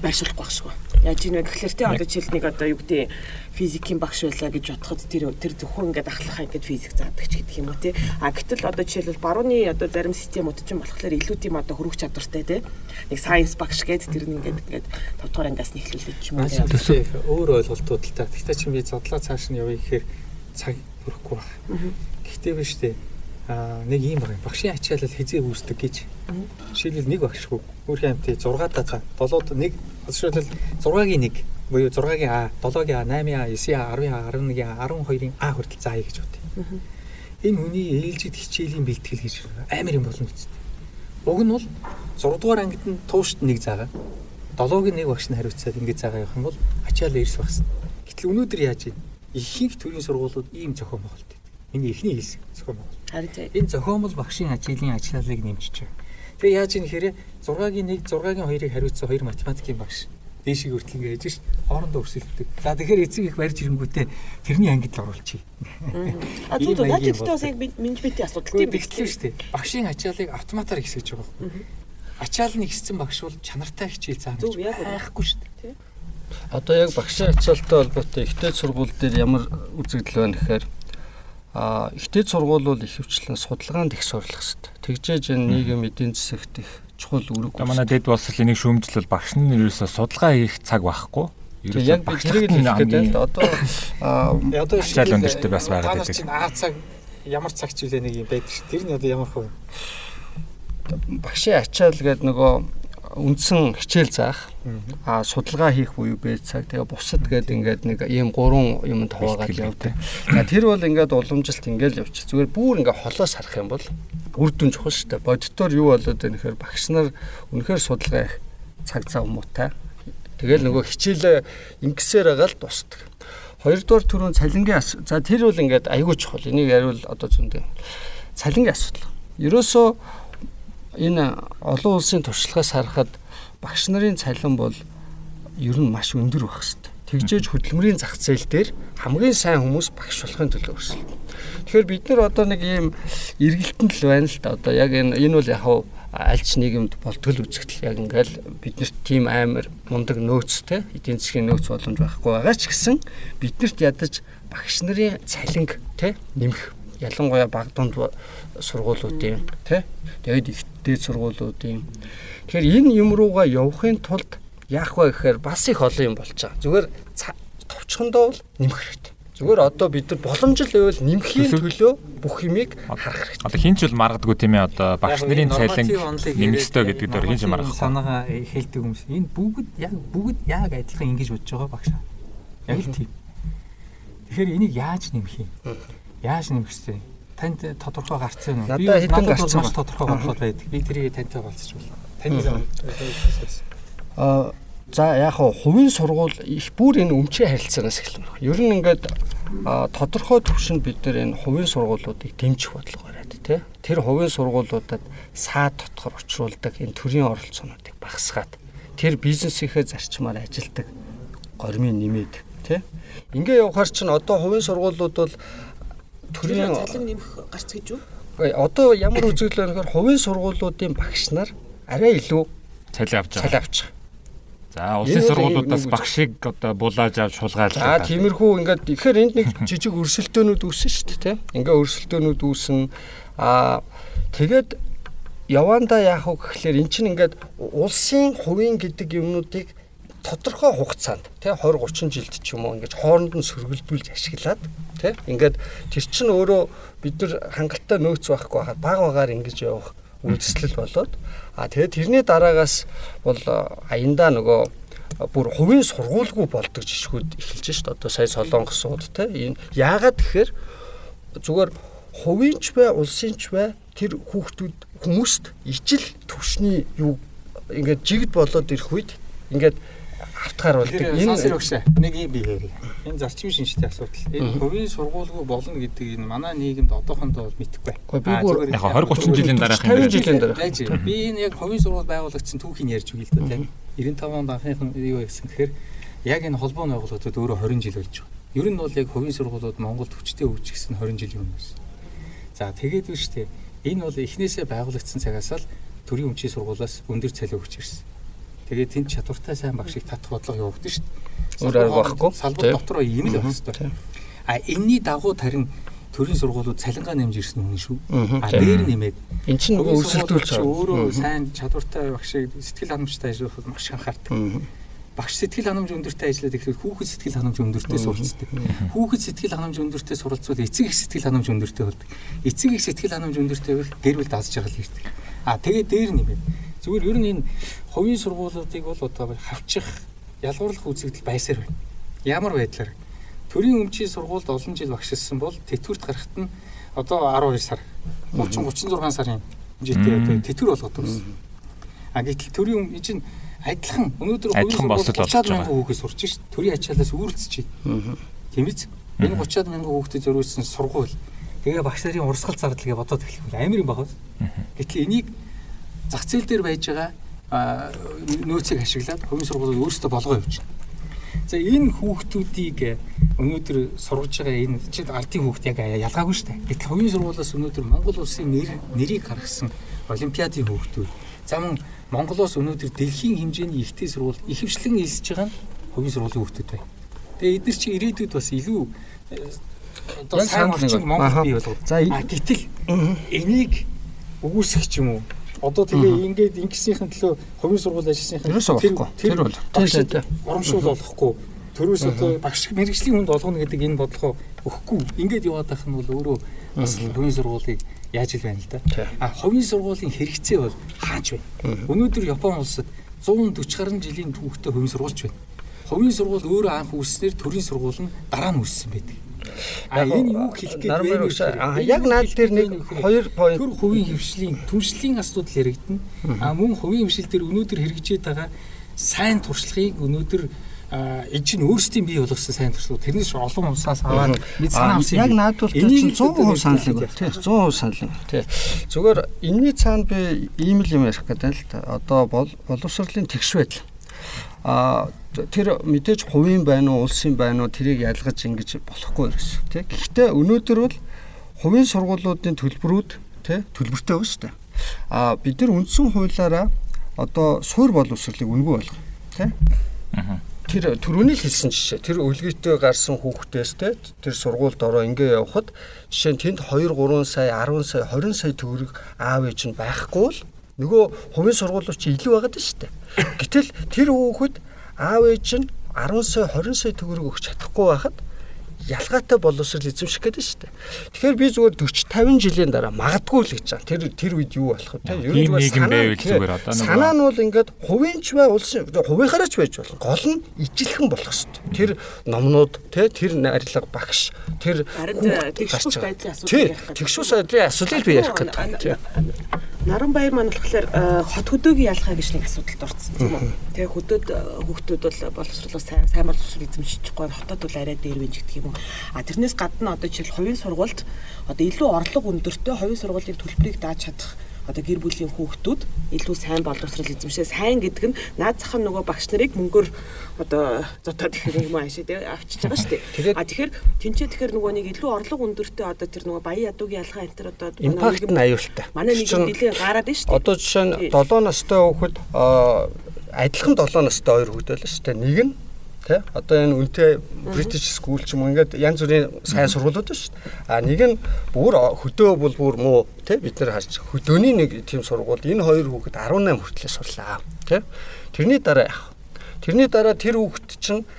[0.03, 0.85] байршуулах багшгүй.
[1.06, 3.13] Яаж ийм вэ гэхэлэр тэ одоо жишээл нэг одоо юу гэдэг
[3.54, 7.62] физикийн багш байлаа гэж бодоход тэр тэр зөвхөн ингээд ахлахаа ингээд физик заадаг ч гэдэг
[7.62, 7.94] юм уу те.
[8.26, 12.41] А гэтэл одоо жишээлбэл барууны одоо зарим системүүд чинь болохоор илүү тийм одоо хөрөх чадвартай
[12.41, 12.58] те.
[13.13, 14.86] Нэг сайенс багш гээд тэр нь ингээд ингээд
[15.22, 16.50] 5 дугаар ангиас нь эхлүүлээд ч юм уу.
[16.50, 18.26] Төсөө өөр ойлголтууд л та.
[18.26, 20.04] Гэхдээ чи би задлаа цааш нь явъя гэхээр
[20.58, 20.74] цаг
[21.06, 21.94] хүрэхгүй байна.
[22.26, 23.14] Гэхдээ биш а
[23.47, 25.95] нэг юм баг багшийн ачаалал хизээ үүсдэг гэж.
[26.73, 27.60] Жишээлбэл нэг багшгүй.
[27.86, 29.73] Өөрхийн амтыг 6 та цаа 7-д нэг
[30.10, 30.49] жишээлбэл
[30.81, 34.88] 6-гийн 1 буюу 6-гийн А, 7-гийн А, 8-ийн А, 9-ийн А, 10-ийн А, 11-ийн А,
[34.88, 36.41] 12-ийн А хүртэл заая гэж бодъё.
[37.45, 39.36] Энэ хүний ээлжид хичээлийн бэлтгэл гэж
[39.69, 40.62] амар юм болно үстэй.
[41.25, 41.65] Уг нь бол
[42.17, 43.89] 6 дугаар ангид нь туушд нэг заагаа.
[44.58, 46.58] 7-гийн нэг багш нь хариуцаад ингэж заагаа явах юм бол
[46.89, 47.65] ачаалал эрс багсна.
[48.10, 48.97] Гэтэл өнөөдөр яаж юм?
[49.34, 51.31] Ихэнх төрлийн сургуулиуд ийм зохион байгуулалт.
[51.73, 53.05] Миний эхний хэлсэн зохион байгуулалт.
[53.15, 56.04] Харин энэ зохион бол багшийн ачааллын ажиллагааг нэмжиж байгаа.
[56.36, 57.13] Тэгээ яаж юм хэрэг
[57.47, 60.12] 6-гийн 1, 6-гийн 2-ыг хариуцсан хоёр математикийн багш
[60.43, 61.39] дээшиг хүртэл ингэж ш
[61.71, 62.47] хоорондоо өрсөлддөг.
[62.60, 64.06] За тэгэхээр эцэг их барьж ирэнгүүтээ
[64.43, 65.39] тэрний ангид л оруулчих.
[66.51, 69.34] А зүг зүг наад ихтэй бас яг менежментийн асуудал тийм бэлтгэл шүү дээ.
[69.56, 71.32] Багшийн ачааллыг автоматар ихсэж байгаа.
[72.19, 75.73] Ачаал нь ихссэн багш бол чанартай хичээл заах байхгүй шүү дээ.
[76.51, 79.49] Одоо яг багшийн ачаалтай холбоотой ихтэй сургууль дээр ямар
[79.82, 80.63] үзэгдэл байна гэхээр
[81.56, 84.76] ихтэй сургууль бол ихэвчлэн судалгаанд их сурлах хэрэгтэй.
[84.84, 87.63] Тэгжээж энэ нийгэм эдийн засагт их чухал үүрэг.
[87.63, 91.32] Манай дэд боловсролын нэг шүүмжлэл багш нь ерөөсө судалгаа хийх цаг байхгүй.
[91.80, 93.48] Яг би тэрийг л хэлэх гэдэг л одоо
[94.68, 96.28] одоо шал өндөртэй бас байгаад байдаг.
[96.28, 96.76] А цаг
[97.24, 98.60] ямар цагч үлээ нэг юм байдаг ш.
[98.68, 99.48] Тэр нь одоо ямар хөө
[101.24, 102.52] багшийн ачаал гэдэг нөгөө
[103.13, 104.50] үндсэн хичээл заах
[105.06, 109.54] а судалгаа хийх буюу бэ цаг тэгээ бусад гэдэг ингээд нэг ийм гурван юмд хуваагаад
[109.54, 109.94] явдаг.
[110.50, 112.26] Тэр бол ингээд уламжилт ингээд явчих.
[112.26, 113.86] Зүгээр бүр ингээд холоос харах юм бол
[114.41, 115.22] үр дүн чухал шүү дээ.
[115.22, 117.13] Бодитоор юу болоод байна гэхээр багш нар
[117.54, 118.36] үнэхээр судалгаа их
[118.89, 119.70] цаг зав муутай.
[120.41, 121.38] Тэгэл нөгөө хичээлээ
[121.86, 123.02] ингэсээр байгаа л дуустдаг.
[123.62, 126.44] Хоёрдугаар түрүүн цалингийн за тэр бол ингээд айгүй чухал.
[126.44, 127.63] Энийг яривал одоо зөндөө
[128.36, 129.10] цалингийн асуудал.
[129.39, 129.88] Ерөөсөө
[130.97, 133.12] энэ олон улсын туршлагаас харахад
[133.62, 134.75] багш нарын цалин бол
[135.60, 136.93] ер нь маш өндөр байх хэвээр.
[137.05, 141.19] Тэгжээж хөдөлмөрийн зах зээл дээр хамгийн сайн хүмүүс багш болохын төлөө өрсөлдөн.
[141.69, 142.86] Тэгэхээр бид нар одоо нэг ийм
[143.38, 144.58] эргэлтэнд л байна л да.
[144.58, 145.63] Одоо яг энэ энэ бол яг
[146.15, 151.99] альч нийгэмд болтгол үзэгдэл яг ингээл биднэрт тийм амар мундаг нөөцтэй эдийн засгийн нөөц боломж
[151.99, 153.03] байхгүй байгаа ч гэсэн
[153.43, 157.95] биднэрт ядаж багш нарын цалинг те нэмэх ялангуяа баг дунд
[158.60, 159.84] сургуулиудын те
[160.23, 161.84] тэгээд ихтэй сургуулиудын
[162.47, 166.58] тэгэхээр энэ юм руугаа явахын тулд яах вэ гэхээр бас их олон юм болж байгаа.
[166.62, 166.86] Зүгээр
[167.69, 169.13] товчхондоо бол нэмэх хэрэгтэй.
[169.36, 171.91] Зүгээр одоо бид нар боломжтой байвал нэмхийн төлөө
[172.23, 173.45] бүх юмыг харах хэрэгтэй.
[173.45, 177.43] Одоо хинч бол маргадгүй тийм ээ одоо багш нарын цайлан нэмэх ёстой гэдэг дээр хинч
[177.45, 177.75] маргах.
[177.75, 179.01] Санаагаа хэлдэг хүмүүс.
[179.12, 181.88] Энэ бүгд яг бүгд яг адилхан ингэж бодож байгаа багш.
[182.71, 183.12] Яг л тийм.
[184.31, 185.49] Тэгэхээр энийг яаж нэмэх юм?
[186.26, 186.98] Яаж нэмэх вэ?
[187.38, 188.78] Танд тодорхой гарцсан уу?
[188.82, 190.66] Би хэдэн гарцсан маш тодорхой гаргахад байдаг.
[190.74, 191.94] Би тэрийг тантай болцож байна.
[192.18, 192.42] Таны
[194.18, 194.54] аа
[194.94, 198.38] За яг хувийн сургууль их бүр энэ өмчийн харилцаанаас эхэлмээр.
[198.46, 199.10] Ер нь ингээд
[199.98, 203.60] тодорхой төвшөнд бид нар энэ хувийн сургуулиудыг дэмжих бодлого бариад тий.
[203.82, 205.02] Тэр хувийн сургуулиудад
[205.34, 208.62] саад дотор учруулдаг энэ төрийн оролцоонуудыг багасгаад
[208.94, 210.86] тэр бизнесийнхээ зарчмаар ажилдаг
[211.58, 212.80] гормын нэмээд тий.
[213.34, 215.34] Ингээ явахаар чинь одоо хувийн сургуулиуд бол
[216.36, 218.00] төрийн цалин нэмэх гарц гэж юу?
[218.38, 221.50] Одоо ямар үзэгдэл байна гэхээр хувийн сургуулиудын багш нар
[221.88, 222.43] арай илүү
[222.91, 223.48] цалин авч байгаа.
[223.48, 223.95] Цалин авч байгаа
[224.76, 229.95] За улсын сургуулиудаас багшийг одоо булааж авч шулгаалж За тиймэрхүү ингээд ихээр энд нэг жижиг
[229.95, 231.38] өрсөлдөөнүүд үүснэ шүү дээ тийм.
[231.56, 232.91] Ингээ өрсөлдөөнүүд үүснэ.
[233.39, 233.80] Аа
[234.36, 234.76] тэгээд
[235.48, 239.71] яванда яах вэ гэхлээр эн чинь ингээд улсын хувийн гэдэг юмнуудыг
[240.26, 244.62] тодорхой хугацаанд тий 20 30 жилд ч юм уу ингээд хооронд нь сөргөлдүүлж ашиглаад
[244.98, 245.56] тий ингээд
[245.94, 246.62] тэр чинь өөрөө
[247.06, 249.94] бид нар хангалттай нөөц байхгүй хахад баг багаар ингэж явах
[250.26, 251.14] үйлчлэл болоод
[251.54, 252.90] а тэгээд тэрний дараагаас
[253.22, 253.38] бол
[253.94, 254.62] аяндаа нөгөө
[255.32, 257.88] бүр хувийн сургуульгүй болдог жишгүүд эхэлж шít.
[257.88, 260.50] Одоо сая солонгос сууд те энэ яагаад тэгэхээр
[261.40, 261.72] зүгээр
[262.26, 267.16] хувийнч бай улсынч бай тэр хүүхдүүд хүмүүст ижил төвшний юу
[267.72, 269.16] ингээд жигд болоод ирэх үед
[269.56, 269.80] ингээд
[270.45, 271.01] автгаар болдог
[271.58, 271.81] өгшөө.
[271.99, 272.71] Нэг юм би ярив.
[273.05, 274.25] Энэ зарчмын шинжтэй асуудал.
[274.29, 277.93] Энэ хувийн сургуулгүй болно гэдэг энэ манай нийгэмд одоохондоо мэдэхгүй.
[277.97, 280.13] Гэхдээ би яг 20 30 жилийн дараах юм 50 байна.
[280.13, 280.58] жилийн дараа.
[281.01, 283.67] Би энэ яг хувийн сургууль байгуулагдсан түүхийг ярьж өгье л да тийм.
[283.97, 285.71] 95 онд анхных нь юу гэсэн гэхээр
[286.25, 288.34] яг энэ холбооны байгууллагууд өөрөө 20 жил болж байгаа.
[288.55, 291.67] Ер нь бол яг хувийн сургуулиуд Монголд хүчтэй хөгжих гэсэн 20 жилийн өмнөөс.
[292.55, 293.47] За тэгээд үү штэ.
[293.84, 295.67] Энэ бол эхнээсээ байгуулагдсан цагаас л
[296.08, 298.14] төрийн өмчийн сургуулиас өндөр цалин өгч ирсэн.
[298.65, 301.65] Тэгээд тэнд чадвартай сайн багшийг татах бодлого явагдсан шүү дээ.
[301.65, 302.32] Өөр арга байхгүй.
[302.34, 303.91] Салбар дотроо ийм л байх хэрэгтэй.
[304.45, 305.69] А энэний дагуу тарин
[306.15, 307.97] төрийн сургуулиуд цалингаа нэмж ирсэн үнэн шүү.
[308.41, 309.17] А дээр нэмээд
[309.51, 311.21] эн чинь нөгөө өрсөлдүүлж сургууль өөрөө байгаа.
[311.21, 314.34] сайн чадвартай багшийг сэтгэл ханамжтай ажиллахад маш анхаардаг.
[315.15, 318.49] Багш сэтгэл ханамж өндөртэй ажиллаад ирэхэд хүүхэд сэтгэл ханамж өндөртэй суралцдаг.
[318.91, 322.08] Хүүхэд сэтгэл ханамж өндөртэй суралцвал эцэг их сэтгэл ханамж өндөртэй болдог.
[322.43, 325.04] Эцэг их сэтгэл ханамж өндөртэй бол гэр бүл даз жаргал ирдэг.
[325.47, 326.41] А тэгээ дээр нэмээд
[326.86, 327.43] зүгээр ер нь энэ
[327.91, 329.86] хувийн сургуулиудыг бол одоо хавчих
[330.45, 331.76] ялгуурлах үзэгдэл байсаар байна.
[332.24, 332.93] Ямар байдлаар
[333.50, 336.50] төрийн өмчийн сургуульд олон жил багшилсан бол тэтгэврт гарахт нь
[336.95, 337.80] одоо 12 сар
[338.38, 339.41] 30 36 сарын
[339.82, 341.36] хэмжээтэй одоо тэтгэр болгоод төрсөн.
[342.13, 343.24] А гэтэл төрийн юм чинь
[343.65, 345.65] адилхан өнөөдөр босол сургууль болж 30 байгаа.
[345.65, 346.41] хүүхэд сурч шít.
[346.54, 348.15] Төрийн ачаалаас үүрэлцэж байна.
[348.54, 348.88] Тийм биз?
[349.19, 351.12] Энэ 30 мянган хүүхдэд зориулсан сургууль.
[351.65, 353.58] Тэгээ багш нарын урсгал зардалгээ бодоод эхлэх юм.
[353.58, 354.13] Амар юм багс.
[354.78, 355.26] Гэтэл энийг
[356.10, 357.10] зах зээл дээр байж байгаа
[357.52, 360.74] нөөцийг ашиглаад хувийн сургуулиуд өөрсдөө болгоо явж байна.
[361.46, 362.98] За энэ хүүхдүүдийг э,
[363.38, 366.65] өнөөдөр сургаж байгаа энэ чи ардын хүүхд яг ялгаагүй шүү дээ.
[366.74, 369.70] Гэтэл хувийн сургуулиас өнөөдөр Монгол улсын нэр нэрийг гаргасан
[370.10, 371.10] олимпиадын хүүхдүүд.
[371.46, 371.78] За мөн
[372.10, 375.56] Монголоос өнөөдөр дэлхийн хэмжээний ихтэй сургууль ихэвчлэн эсэж байгаа нь
[375.94, 376.88] хувийн сургуулийн хүүхдүүд байна.
[377.38, 378.82] Тэгээ эдгээр чи ирээдүйд бас илүү
[379.30, 379.38] э,
[380.26, 381.06] одоо сайн орчин.
[381.06, 381.78] Монгол бий болгох.
[381.86, 382.65] За, гэтэл
[383.30, 383.86] энийг
[384.41, 385.22] үгүйсэх ч юм уу
[385.62, 388.10] Одоо тэгээ ингээд ингэснийхэн төлөө хувийн сургууль
[388.84, 389.08] болохгүй.
[389.20, 389.56] Тэр бол.
[390.46, 391.32] Урамшуул болохгүй.
[391.76, 395.00] Төрөөс одоо багш мэрэгжлийн хүнд олгоно гэдэг энэ бодлого өгөхгүй.
[395.20, 396.38] Ингээд яваад байх нь бол өөрөө
[396.80, 397.80] бас хувийн сургуулийг
[398.15, 398.80] яаж ил байна л да.
[399.20, 401.44] А хувийн сургуулийн хэрэгцээ бол хаач байна.
[401.91, 402.88] Өнөөдөр Япон улсад
[403.24, 405.39] 140 гаруй жилийн түүхтэй хувийн сургуульч байна.
[405.89, 409.18] Хувийн сургууль өөрөө анх үүснээр төрийн сургууль нь дараа нь үүссэн байдаг.
[409.89, 412.70] А энэ юу хэлэх гээд наран вэ энэ яг наад дээр нэг
[413.02, 416.00] хоёр point төр хувийн хөвшлийн түншлэлийн асуудал яригдана.
[416.41, 418.50] А мөн хувийн хөвшил дээр өнөөдөр хэрэгжээд байгаа
[418.96, 420.44] сайн туршлагыг өнөөдөр
[420.91, 423.04] а, энэ чинь өөрсдийн бий болгосон сайн туршлага.
[423.04, 425.18] Тэрнээс олон улсаас аваад бид санаа Аа, авсан.
[425.20, 425.38] Яг юм.
[425.38, 427.12] наадвал чинь 100% одоо санал нэг.
[427.18, 428.12] Тий, 100% санал нэг.
[428.30, 428.44] Тий.
[428.94, 431.80] Зүгээр энэний цаана би ийм л юм ярих гэдэг л та.
[432.00, 433.84] Одоо бол боловсролын тэгш байдал.
[434.65, 435.13] Аа
[435.54, 439.62] тэр мэдээж хувийн байна уу, улсын байна уу тэрийг ялгаж ингэж болохгүй гэсэн.
[439.69, 439.84] Тий.
[439.86, 440.97] Гэхдээ өнөөдөр бол
[441.62, 443.10] хувийн сургуулиудын төлбөрүүд
[443.45, 444.54] тий төлбөртэй байна шүү дээ.
[445.13, 446.65] Аа бид нар үндсэн хуулиараа
[447.13, 449.01] одоо суур боловсролыг үнгүй болгоо.
[449.38, 449.54] Тий.
[450.65, 452.01] Тэр түрүүний л хэлсэн жишээ.
[452.01, 453.93] Тэр үлгийтэй гарсан хүүхдээс те
[454.25, 455.69] тэр сургуульд ороо ингэ явхад
[456.10, 460.34] жишээ нь тэнд 2 3 сая 10 сая 20 сая төгрөг аав ээж нь байхгүй
[460.34, 460.39] л
[460.80, 461.04] нөгөө
[461.36, 462.92] хувийн сургуулиуч илүү байгаад шүү дээ.
[463.40, 464.56] Гэтэл тэр хүүхэд
[465.00, 468.16] аав ээж нь 10 сая 20 сая төгрөг өгч чадахгүй байхад
[468.86, 470.72] ялгаатай боловсрол эзэмших гэдэг шүү дээ.
[471.16, 473.88] Тэгэхээр би зүгээр 40 50 жилийн дараа магадгүй л гэж байгаа.
[473.88, 475.00] Тэр тэр үед юу болох вэ?
[475.26, 478.84] Ер нь нийгэм санаа- байвал зүгээр одоо нөгөө- Санаа нь бол ингээд хувийнч бай улсын
[478.86, 479.96] хувийнхаараач байж болно.
[479.98, 481.62] Гол нь ижилхэн болох хэрэгтэй.
[481.73, 481.90] Тэр
[482.30, 484.19] номнууд те тэр найрлага багш
[484.62, 486.06] тэр Харин хүүхд тэгш гарч бус байгаа.
[486.06, 486.98] байдлын асуудал ярих гэдэг.
[487.00, 488.98] тэгш бус байдлын асуудлыг би ярих гэдэг.
[489.86, 493.54] Наранбаяр маань болохоор э, хот хөдөөгийн ялгаа гэж нэг асуудалд орсон тийм үү.
[493.77, 498.42] Тэгээ хөдөөд э, хүүхдүүд бол боловсруулах сайн сайн боловсрол эзэмшихгүй хотод бол арай дээр байж
[498.42, 498.79] гэх юм уу.
[499.13, 501.06] А тэрнээс гадна одоо жишээл хувийн сургуульд
[501.46, 504.33] одоо илүү орлого өндөртэй хувийн сургуулийн төлбөрийг дааж чадах
[504.66, 505.82] одоо гэр бүлийн хүүхдүүд
[506.18, 509.88] илүү сайн боловсрол эзэмшээ сайн гэдэг нь наад зах нь нөгөө багш нарыг мөнгөөр
[510.42, 513.38] одоо зотоод их юм аашаа тий авчиж байгаа шүү дээ.
[513.38, 517.24] А тэгэхээр тэнцээ тэгэхээр нөгөө нэг илүү орлого өндөртэй одоо тэр нөгөө баян ядуугийн ялгаа
[517.24, 518.86] энэ төр одоо Импакт нь аюултай.
[518.98, 520.40] Манай нэг нэлээд гараад байна шүү дээ.
[520.42, 521.10] Одоо жишээ нь Тий.
[521.13, 522.16] 7 настай хүүхэд
[523.32, 525.16] адилхан 7 настай хоёр хүүхдтэй л шүү дээ.
[525.24, 525.54] Нэг нь
[526.06, 527.17] тий одоо энэ үнтэй
[527.49, 530.69] British school ч юм ингээд янз бүрийн сайн сургуулиуд шүү дээ.
[530.69, 531.17] А нэг нь
[531.49, 535.89] бүр хөдөө бол бүр муу тий бид нар харж хөдөөний нэг тийм сургууль энэ хоёр
[535.89, 537.41] хүүхэд 18 хүртлээр сурлаа.
[537.65, 537.81] Тий
[538.37, 539.01] тэрний дараа яах?
[539.65, 541.10] Тэрний дараа тэр хүүхэд чинь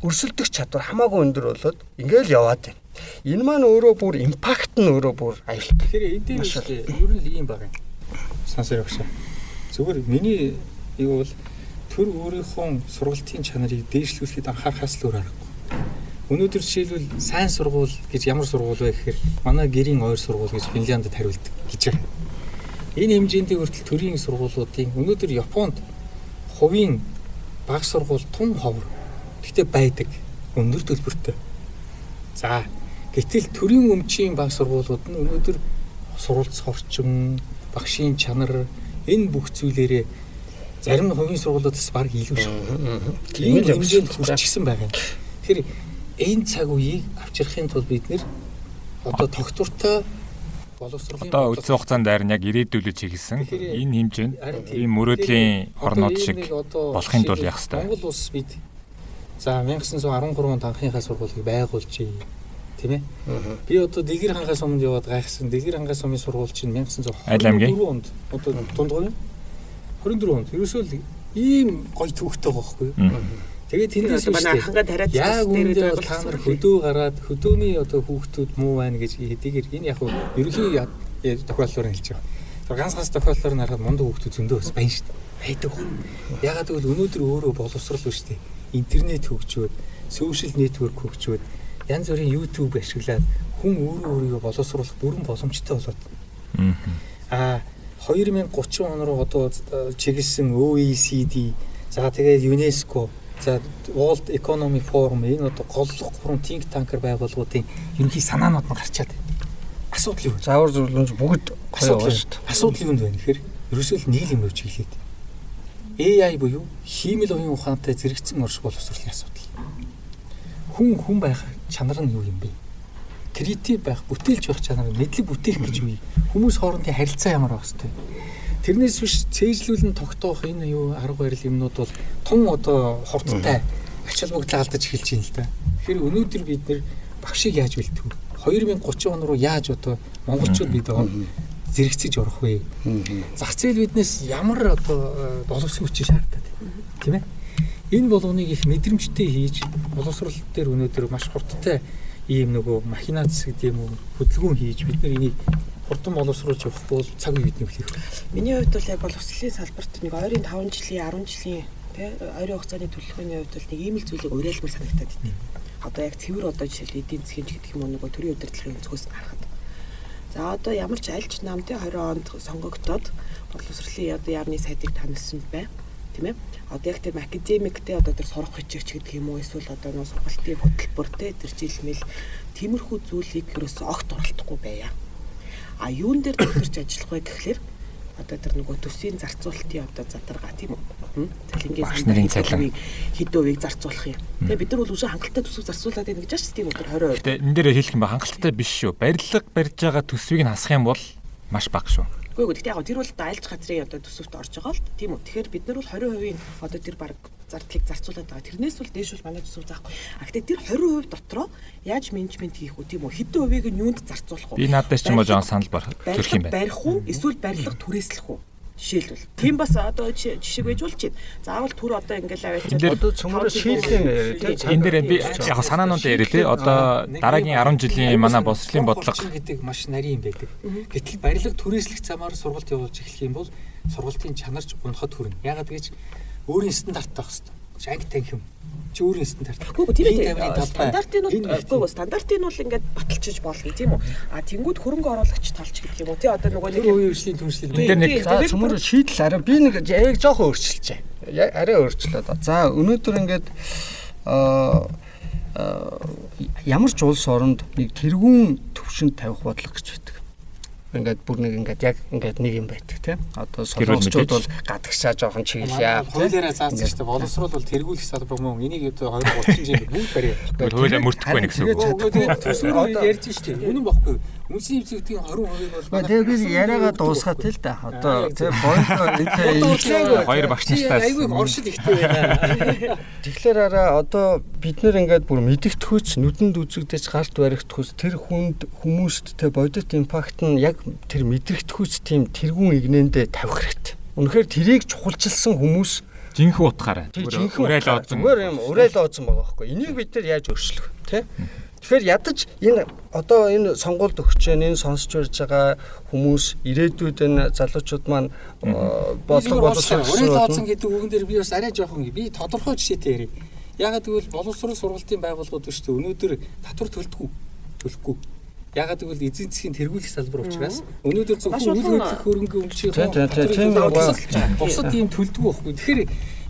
[0.00, 2.80] өрсөлдөх чадвар хамаагүй өндөр болоод ингээл яваад байна.
[3.28, 5.76] Энэ маань өөрөө бүр импакт нь өөрөө бүр аюултай.
[5.76, 6.82] Тэгэхээр энэ дээр дээ.
[6.88, 7.72] Ер нь ийм баг юм.
[8.48, 9.04] Сансар явшаа.
[9.76, 10.56] Зүгээр миний
[10.96, 11.32] юу бол
[11.92, 15.48] төр өөрийнхөө сургалтын чанарыг дээшлүүлэхэд анхаарахаас л өөр аргагүй.
[16.32, 21.12] Өнөөдөр жишээлбэл сайн сургууль гэж ямар сургууль вэ гэхээр манай гэрийн ойр сургууль гэж Финляндд
[21.12, 22.08] хариулдаг гэж байна.
[22.96, 25.76] Энэ хэмжээндээ хүртэл төрийн сургуулиудын өнөөдөр Японд
[26.56, 27.04] хувийн
[27.68, 28.88] баг сургууль тун ховор.
[29.44, 30.08] Гэхдээ байдаг
[30.56, 31.36] өндөр төлбөртэй.
[32.32, 32.64] За
[33.12, 35.56] гэтэл төрийн өмчийн баг сургуулиуд нь өнөөдөр
[36.16, 37.36] сурвалцах орчин,
[37.76, 38.64] багшийн чанар
[39.04, 40.04] энэ бүх зүйлээрээ
[40.82, 42.54] зарим хувийн сургуулиудаас баг илүү шүү.
[43.32, 44.90] Тийм л хэмжээнд хүрчихсэн байгаа.
[44.90, 45.64] Тэгэхээр
[46.18, 48.22] энэ цаг үеийг авчрахын тулд бид нэр
[49.06, 50.02] одоо тогтвортой
[50.82, 54.34] боловсролын одоо үйл хугацаанд дайр яг ирээдүүлж хийгсэн энэ хэмжээнд
[54.74, 57.86] ийм мөрөөдлийн орнууд шиг болохын тулд яах ёстой.
[57.86, 58.50] Монгол улс бид
[59.38, 60.02] за 1913
[60.42, 62.10] онд анхныхаа сургуулийг байгуулжээ.
[62.82, 63.02] Тийм ээ.
[63.70, 65.46] Би одоо Дэлгэр хангаас өмнө яваад гайхсан.
[65.50, 69.14] Дэлгэр хангаас өмнө сургууль чинь 1924 онд одоо дундгой юм
[70.04, 70.92] 24 онд ерөөсөө л
[71.34, 73.22] ийм гоё төвхтэй байхгүй юу?
[73.72, 78.84] Тэгээд тэндээс манай хангаа тариад яг үүндээ та нар хөдөө гараад хөдөөний одоо хүүхдүүд муу
[78.84, 79.98] байна гэж хэдийгээр энэ яг
[80.36, 80.76] ерөнхий
[81.48, 82.26] тохиоллоор хэлж байгаа.
[82.68, 85.20] Тэр ганц ганц тохиоллоор нь харахад мундаг хүүхдүүд зөндөө бас байна шүү дээ.
[85.42, 85.72] Байдаг.
[86.44, 88.38] Ягаад гэвэл өнөөдөр өөрөө боловсрал биш үү?
[88.76, 89.72] Интернет хөгжөөд,
[90.12, 91.42] сошиал нэтворк хөгжөөд,
[91.88, 93.24] янз бүрийн YouTube ашиглаад
[93.64, 96.00] хүн өөрөө өөрийгөө боловсруулах бүрэн боломжтой болоод.
[97.32, 97.64] Аа
[98.06, 99.50] 2030 он руу одоо
[99.96, 101.54] чиглэсэн OECD
[101.90, 103.08] за тэгээд ЮНЕСКО
[103.44, 103.60] за
[103.94, 107.64] World Economy Forum энэ одоо голлох гурван think tanker байгууллагуудын
[107.98, 109.22] ерөнхий санаанууд нь гарчаад байна.
[109.92, 110.38] Асуудал юу?
[110.42, 112.50] Заавар зөвлөмж бүгд байна шүү дээ.
[112.50, 113.40] Асуудал юунд байна гэхээр
[113.70, 114.92] ерөөсөө л нэг юм хэлээд.
[115.98, 119.46] AI буюу хиймэл оюун ухаантай зэрэгцэн орш боловсруулалтын асуудал.
[120.74, 122.48] Хүн хүн байх чанар нь юу юм бэ?
[123.32, 125.98] Креатив байх, бүтээлч байх чанар, мэдлэг бүтээх гэж үе.
[126.32, 127.90] Хүмүүс хоорондын харилцаа ямар байх хэвтэй.
[128.62, 133.58] Тэрнээс биш цээжлүүлэн тогтоох энэ юу арга барил юмнууд бол тун одоо хурдтай
[134.06, 135.44] ач холбогдлоо алдаж эхэлж байна л да.
[135.82, 136.80] Тэгэхээр өнөөдөр бид нэр
[137.22, 138.78] багшийг яаж бэлтэх вэ?
[138.78, 140.86] 2030 он руу яаж одоо монголчууд бид
[141.74, 142.62] зэрэгцэж орох вэ?
[143.34, 146.42] Зах зээл биднээс ямар одоо боловсрол хүчийг шаарддаг
[147.02, 147.24] тийм ээ?
[147.92, 151.82] Энэ болгоныг их мэдрэмжтэй хийж боловсрол дээр өнөөдөр маш хурдтай
[152.32, 155.36] ийм нөгөө махинац гэдэг юм уу хөдөлгөөн хийж бид нар энийг
[155.88, 158.32] хурдан боловсруулж явах бол цаг үе бидний хүлээх.
[158.32, 162.08] Миний хувьд бол яг боловсролын салбарт нэг ойрын 5 жилийн 10 жилийн тий
[162.40, 165.36] ойрын хугацааны төлөвлөгөөний хувьд бол нэг ийм л зүйлийг уриалмар санагтаад байна.
[165.84, 169.42] Одоо яг цэвэр одоо жишээл эдийн засгийн гэдэг юм уу нөгөө төрийн удирдлагын өнцгөөс харахад.
[170.32, 173.04] За одоо ямар ч альч нам тий 20 онд сонгогдоод
[173.52, 175.68] боловсролын одоо яамны сайдыг танилцсан бай.
[176.12, 176.36] Тийм ээ
[176.72, 180.60] одоо яг тийм академиктэй одоо тэр сурах хичээч гэдэг юм уу эсвэл одоо нөө сургалтын
[180.60, 182.02] хөтөлбөр те тэр жилмэл
[182.56, 184.88] тиймэрхүү зүйлийг ерөөсөө огт оролдохгүй байя.
[185.80, 187.60] А юун дээр төвлөрч ажиллах вэ гэхлээр
[188.20, 191.26] одоо тэр нөгөө төсвийн зарцуулалтын одоо задаргаа тийм үү?
[191.48, 192.72] Цалингийн багшнарын цалин
[193.16, 194.20] хэд өвийг зарцуулах юм.
[194.46, 196.76] Тэгээ бид нар бол үгүй хангалттай төсөв зарцуулаад байна гэж байна тийм үү?
[196.76, 197.20] 20%.
[197.24, 198.92] Гэтэ энэ дээр хэлэх юм ба хангалттай биш шүү.
[199.00, 201.02] Барилга барьж байгаа төсвийг нь хасах юм бол
[201.48, 202.21] маш бага шүү.
[202.32, 205.20] Үгүй ээ гэхдээ яг тэр бол айлч газрын одоо төсөвт орж байгаа л тийм үү.
[205.20, 207.16] Тэгэхээр бид нар бол 20% одоо тэр баг
[207.52, 208.48] зардлыг зарцуулаад байгаа.
[208.48, 209.92] Тэрнээс бол дээш бол манай төсөв заахгүй.
[209.92, 211.46] А гэхдээ тэр 20% дотроо
[211.84, 213.12] яаж менежмент хийх үү тийм үү?
[213.12, 214.64] Хэдэн хувийг нь юунд зарцуулах вэ?
[214.64, 216.56] Би надаас ч юм уу жоон санал төрөх юм байна.
[216.56, 217.04] Барих уу?
[217.04, 218.40] Эсвэл барилга түрээслэх үү?
[218.82, 219.26] Жишээлбэл.
[219.38, 221.16] Тийм бас одоо жишээ байж болж байна.
[221.46, 224.02] Заавал түр одоо ингээл аваачаад одоо цөмөр шийдлэн
[224.42, 226.42] энэ дээр би яг санаанууд яриа тий.
[226.42, 230.50] Одоо дараагийн 10 жилийн манай боловсролын бодлого гэдэг маш нарийн юм байдаг.
[230.90, 233.48] Гэтэл барилга түрээслэх замаар сургалт явуулж эхлэх юм бол
[233.86, 235.38] сургалтын чанарч унахад хүрнэ.
[235.46, 235.94] Ягаад гэж
[236.50, 237.61] өөрийн стандарт байх хэрэгтэй.
[237.90, 238.42] Анги танхим
[238.92, 239.64] чи өөрийн стандарт.
[239.72, 240.36] Үгүй тийм ээ.
[240.68, 244.00] Стандартын бол үгүй стандартын бол ингээд баталчиж болно тийм үү.
[244.36, 246.20] А тэнгууд хөрөнгө оруулагч талч гэдэг юм уу.
[246.20, 247.72] Тий одоо нөгөө нэг үеийн түншлэл.
[247.72, 251.00] Энд дээр нэг цөмөр шийдэл арай би нэг яг жоохон өөрчилчээ.
[251.56, 252.28] Арай өөрчлөөд.
[252.44, 253.46] За өнөөдөр ингээд
[254.28, 254.92] аа
[256.64, 260.16] ямар ч улс оронд нэг тэргүүн төвшөнд тавих бодлого гэж байдаг.
[260.92, 263.18] Ингээд бүр нэг ингээд яг ингээд нэг юм байдаг тийм.
[263.32, 266.04] Одоо солонгосчууд бол гадагшаа жоохон чиглэе.
[266.12, 267.08] Хуулиараа заасан шүү дээ.
[267.08, 270.36] Боловсрол бол тэргүүлэх салбар мөн энийг одоо 230 жил бүгд.
[270.60, 271.80] Тэгвэл хуулиа мөрдөхгүй нэг гэсэн үг.
[272.12, 272.76] Тэгээд төсвөр
[273.08, 273.56] ярьж штеп.
[273.64, 274.16] Үнэн бохгүй.
[274.52, 277.80] Үнсэн эвзэгтийн 20% бол Ба тэгээ би яриагаа дуусгаад тэл да.
[277.80, 283.00] Одоо тийм бойлоо энэ Хоёр багш нартаас айгүй оршил ихтэй байна.
[283.24, 289.40] Тэгэхээр араа одоо бид нэр ингээд бүр мэдгэдөхүйц нүдэнд үзэгдэж гарт баригдахүйц тэр хүнд хүмүүст
[289.40, 293.96] те бодит импакт нь яг тэр мэдрэгдэхүйц тийм тэргүүн игнэндээ тавих хэрэгтэй.
[294.20, 296.04] Үнэхээр тэрийг чухалчилсан хүмүүс
[296.36, 297.06] жинхэнэ утгаараа.
[297.16, 298.18] жинхэнэ Урайл утгаар оодсон.
[298.20, 299.66] зүгээр юм урайл оодсон байгаа байхгүй.
[299.72, 301.18] Энийг бид нар яаж өөрчлөх вэ те?
[301.82, 305.76] Тэгэхээр ядаж энэ одоо энэ сонгуульд өгч जैन энэ сонсч барьж байгаа
[306.14, 308.30] хүмүүс ирээдүйд энэ залуучууд маань
[308.62, 308.70] э,
[309.26, 313.30] бодлого боловсрол Уриалгаацсан гэдэг үгэн дээр би бас арай жоохон би тодорхой жишээтэй ярив.
[313.82, 317.28] Ягаад гэвэл боловсрол сургалтын байгууллагууд биш үү өнөөдөр татвар төлдөггүй.
[317.82, 318.16] Төлөхгүй.
[318.78, 323.28] Ягаад гэвэл эзэн засгийн тэргүүлэх салбар учраас өнөөдөр зөвхөн үйл хөдлөх хөрөнгө өмчийн Тийм, тийм,
[323.28, 324.56] тийм, тийм байгаа.
[324.56, 325.72] бусад ийм төлдөггүй байхгүй.
[325.76, 326.00] Тэгэхээр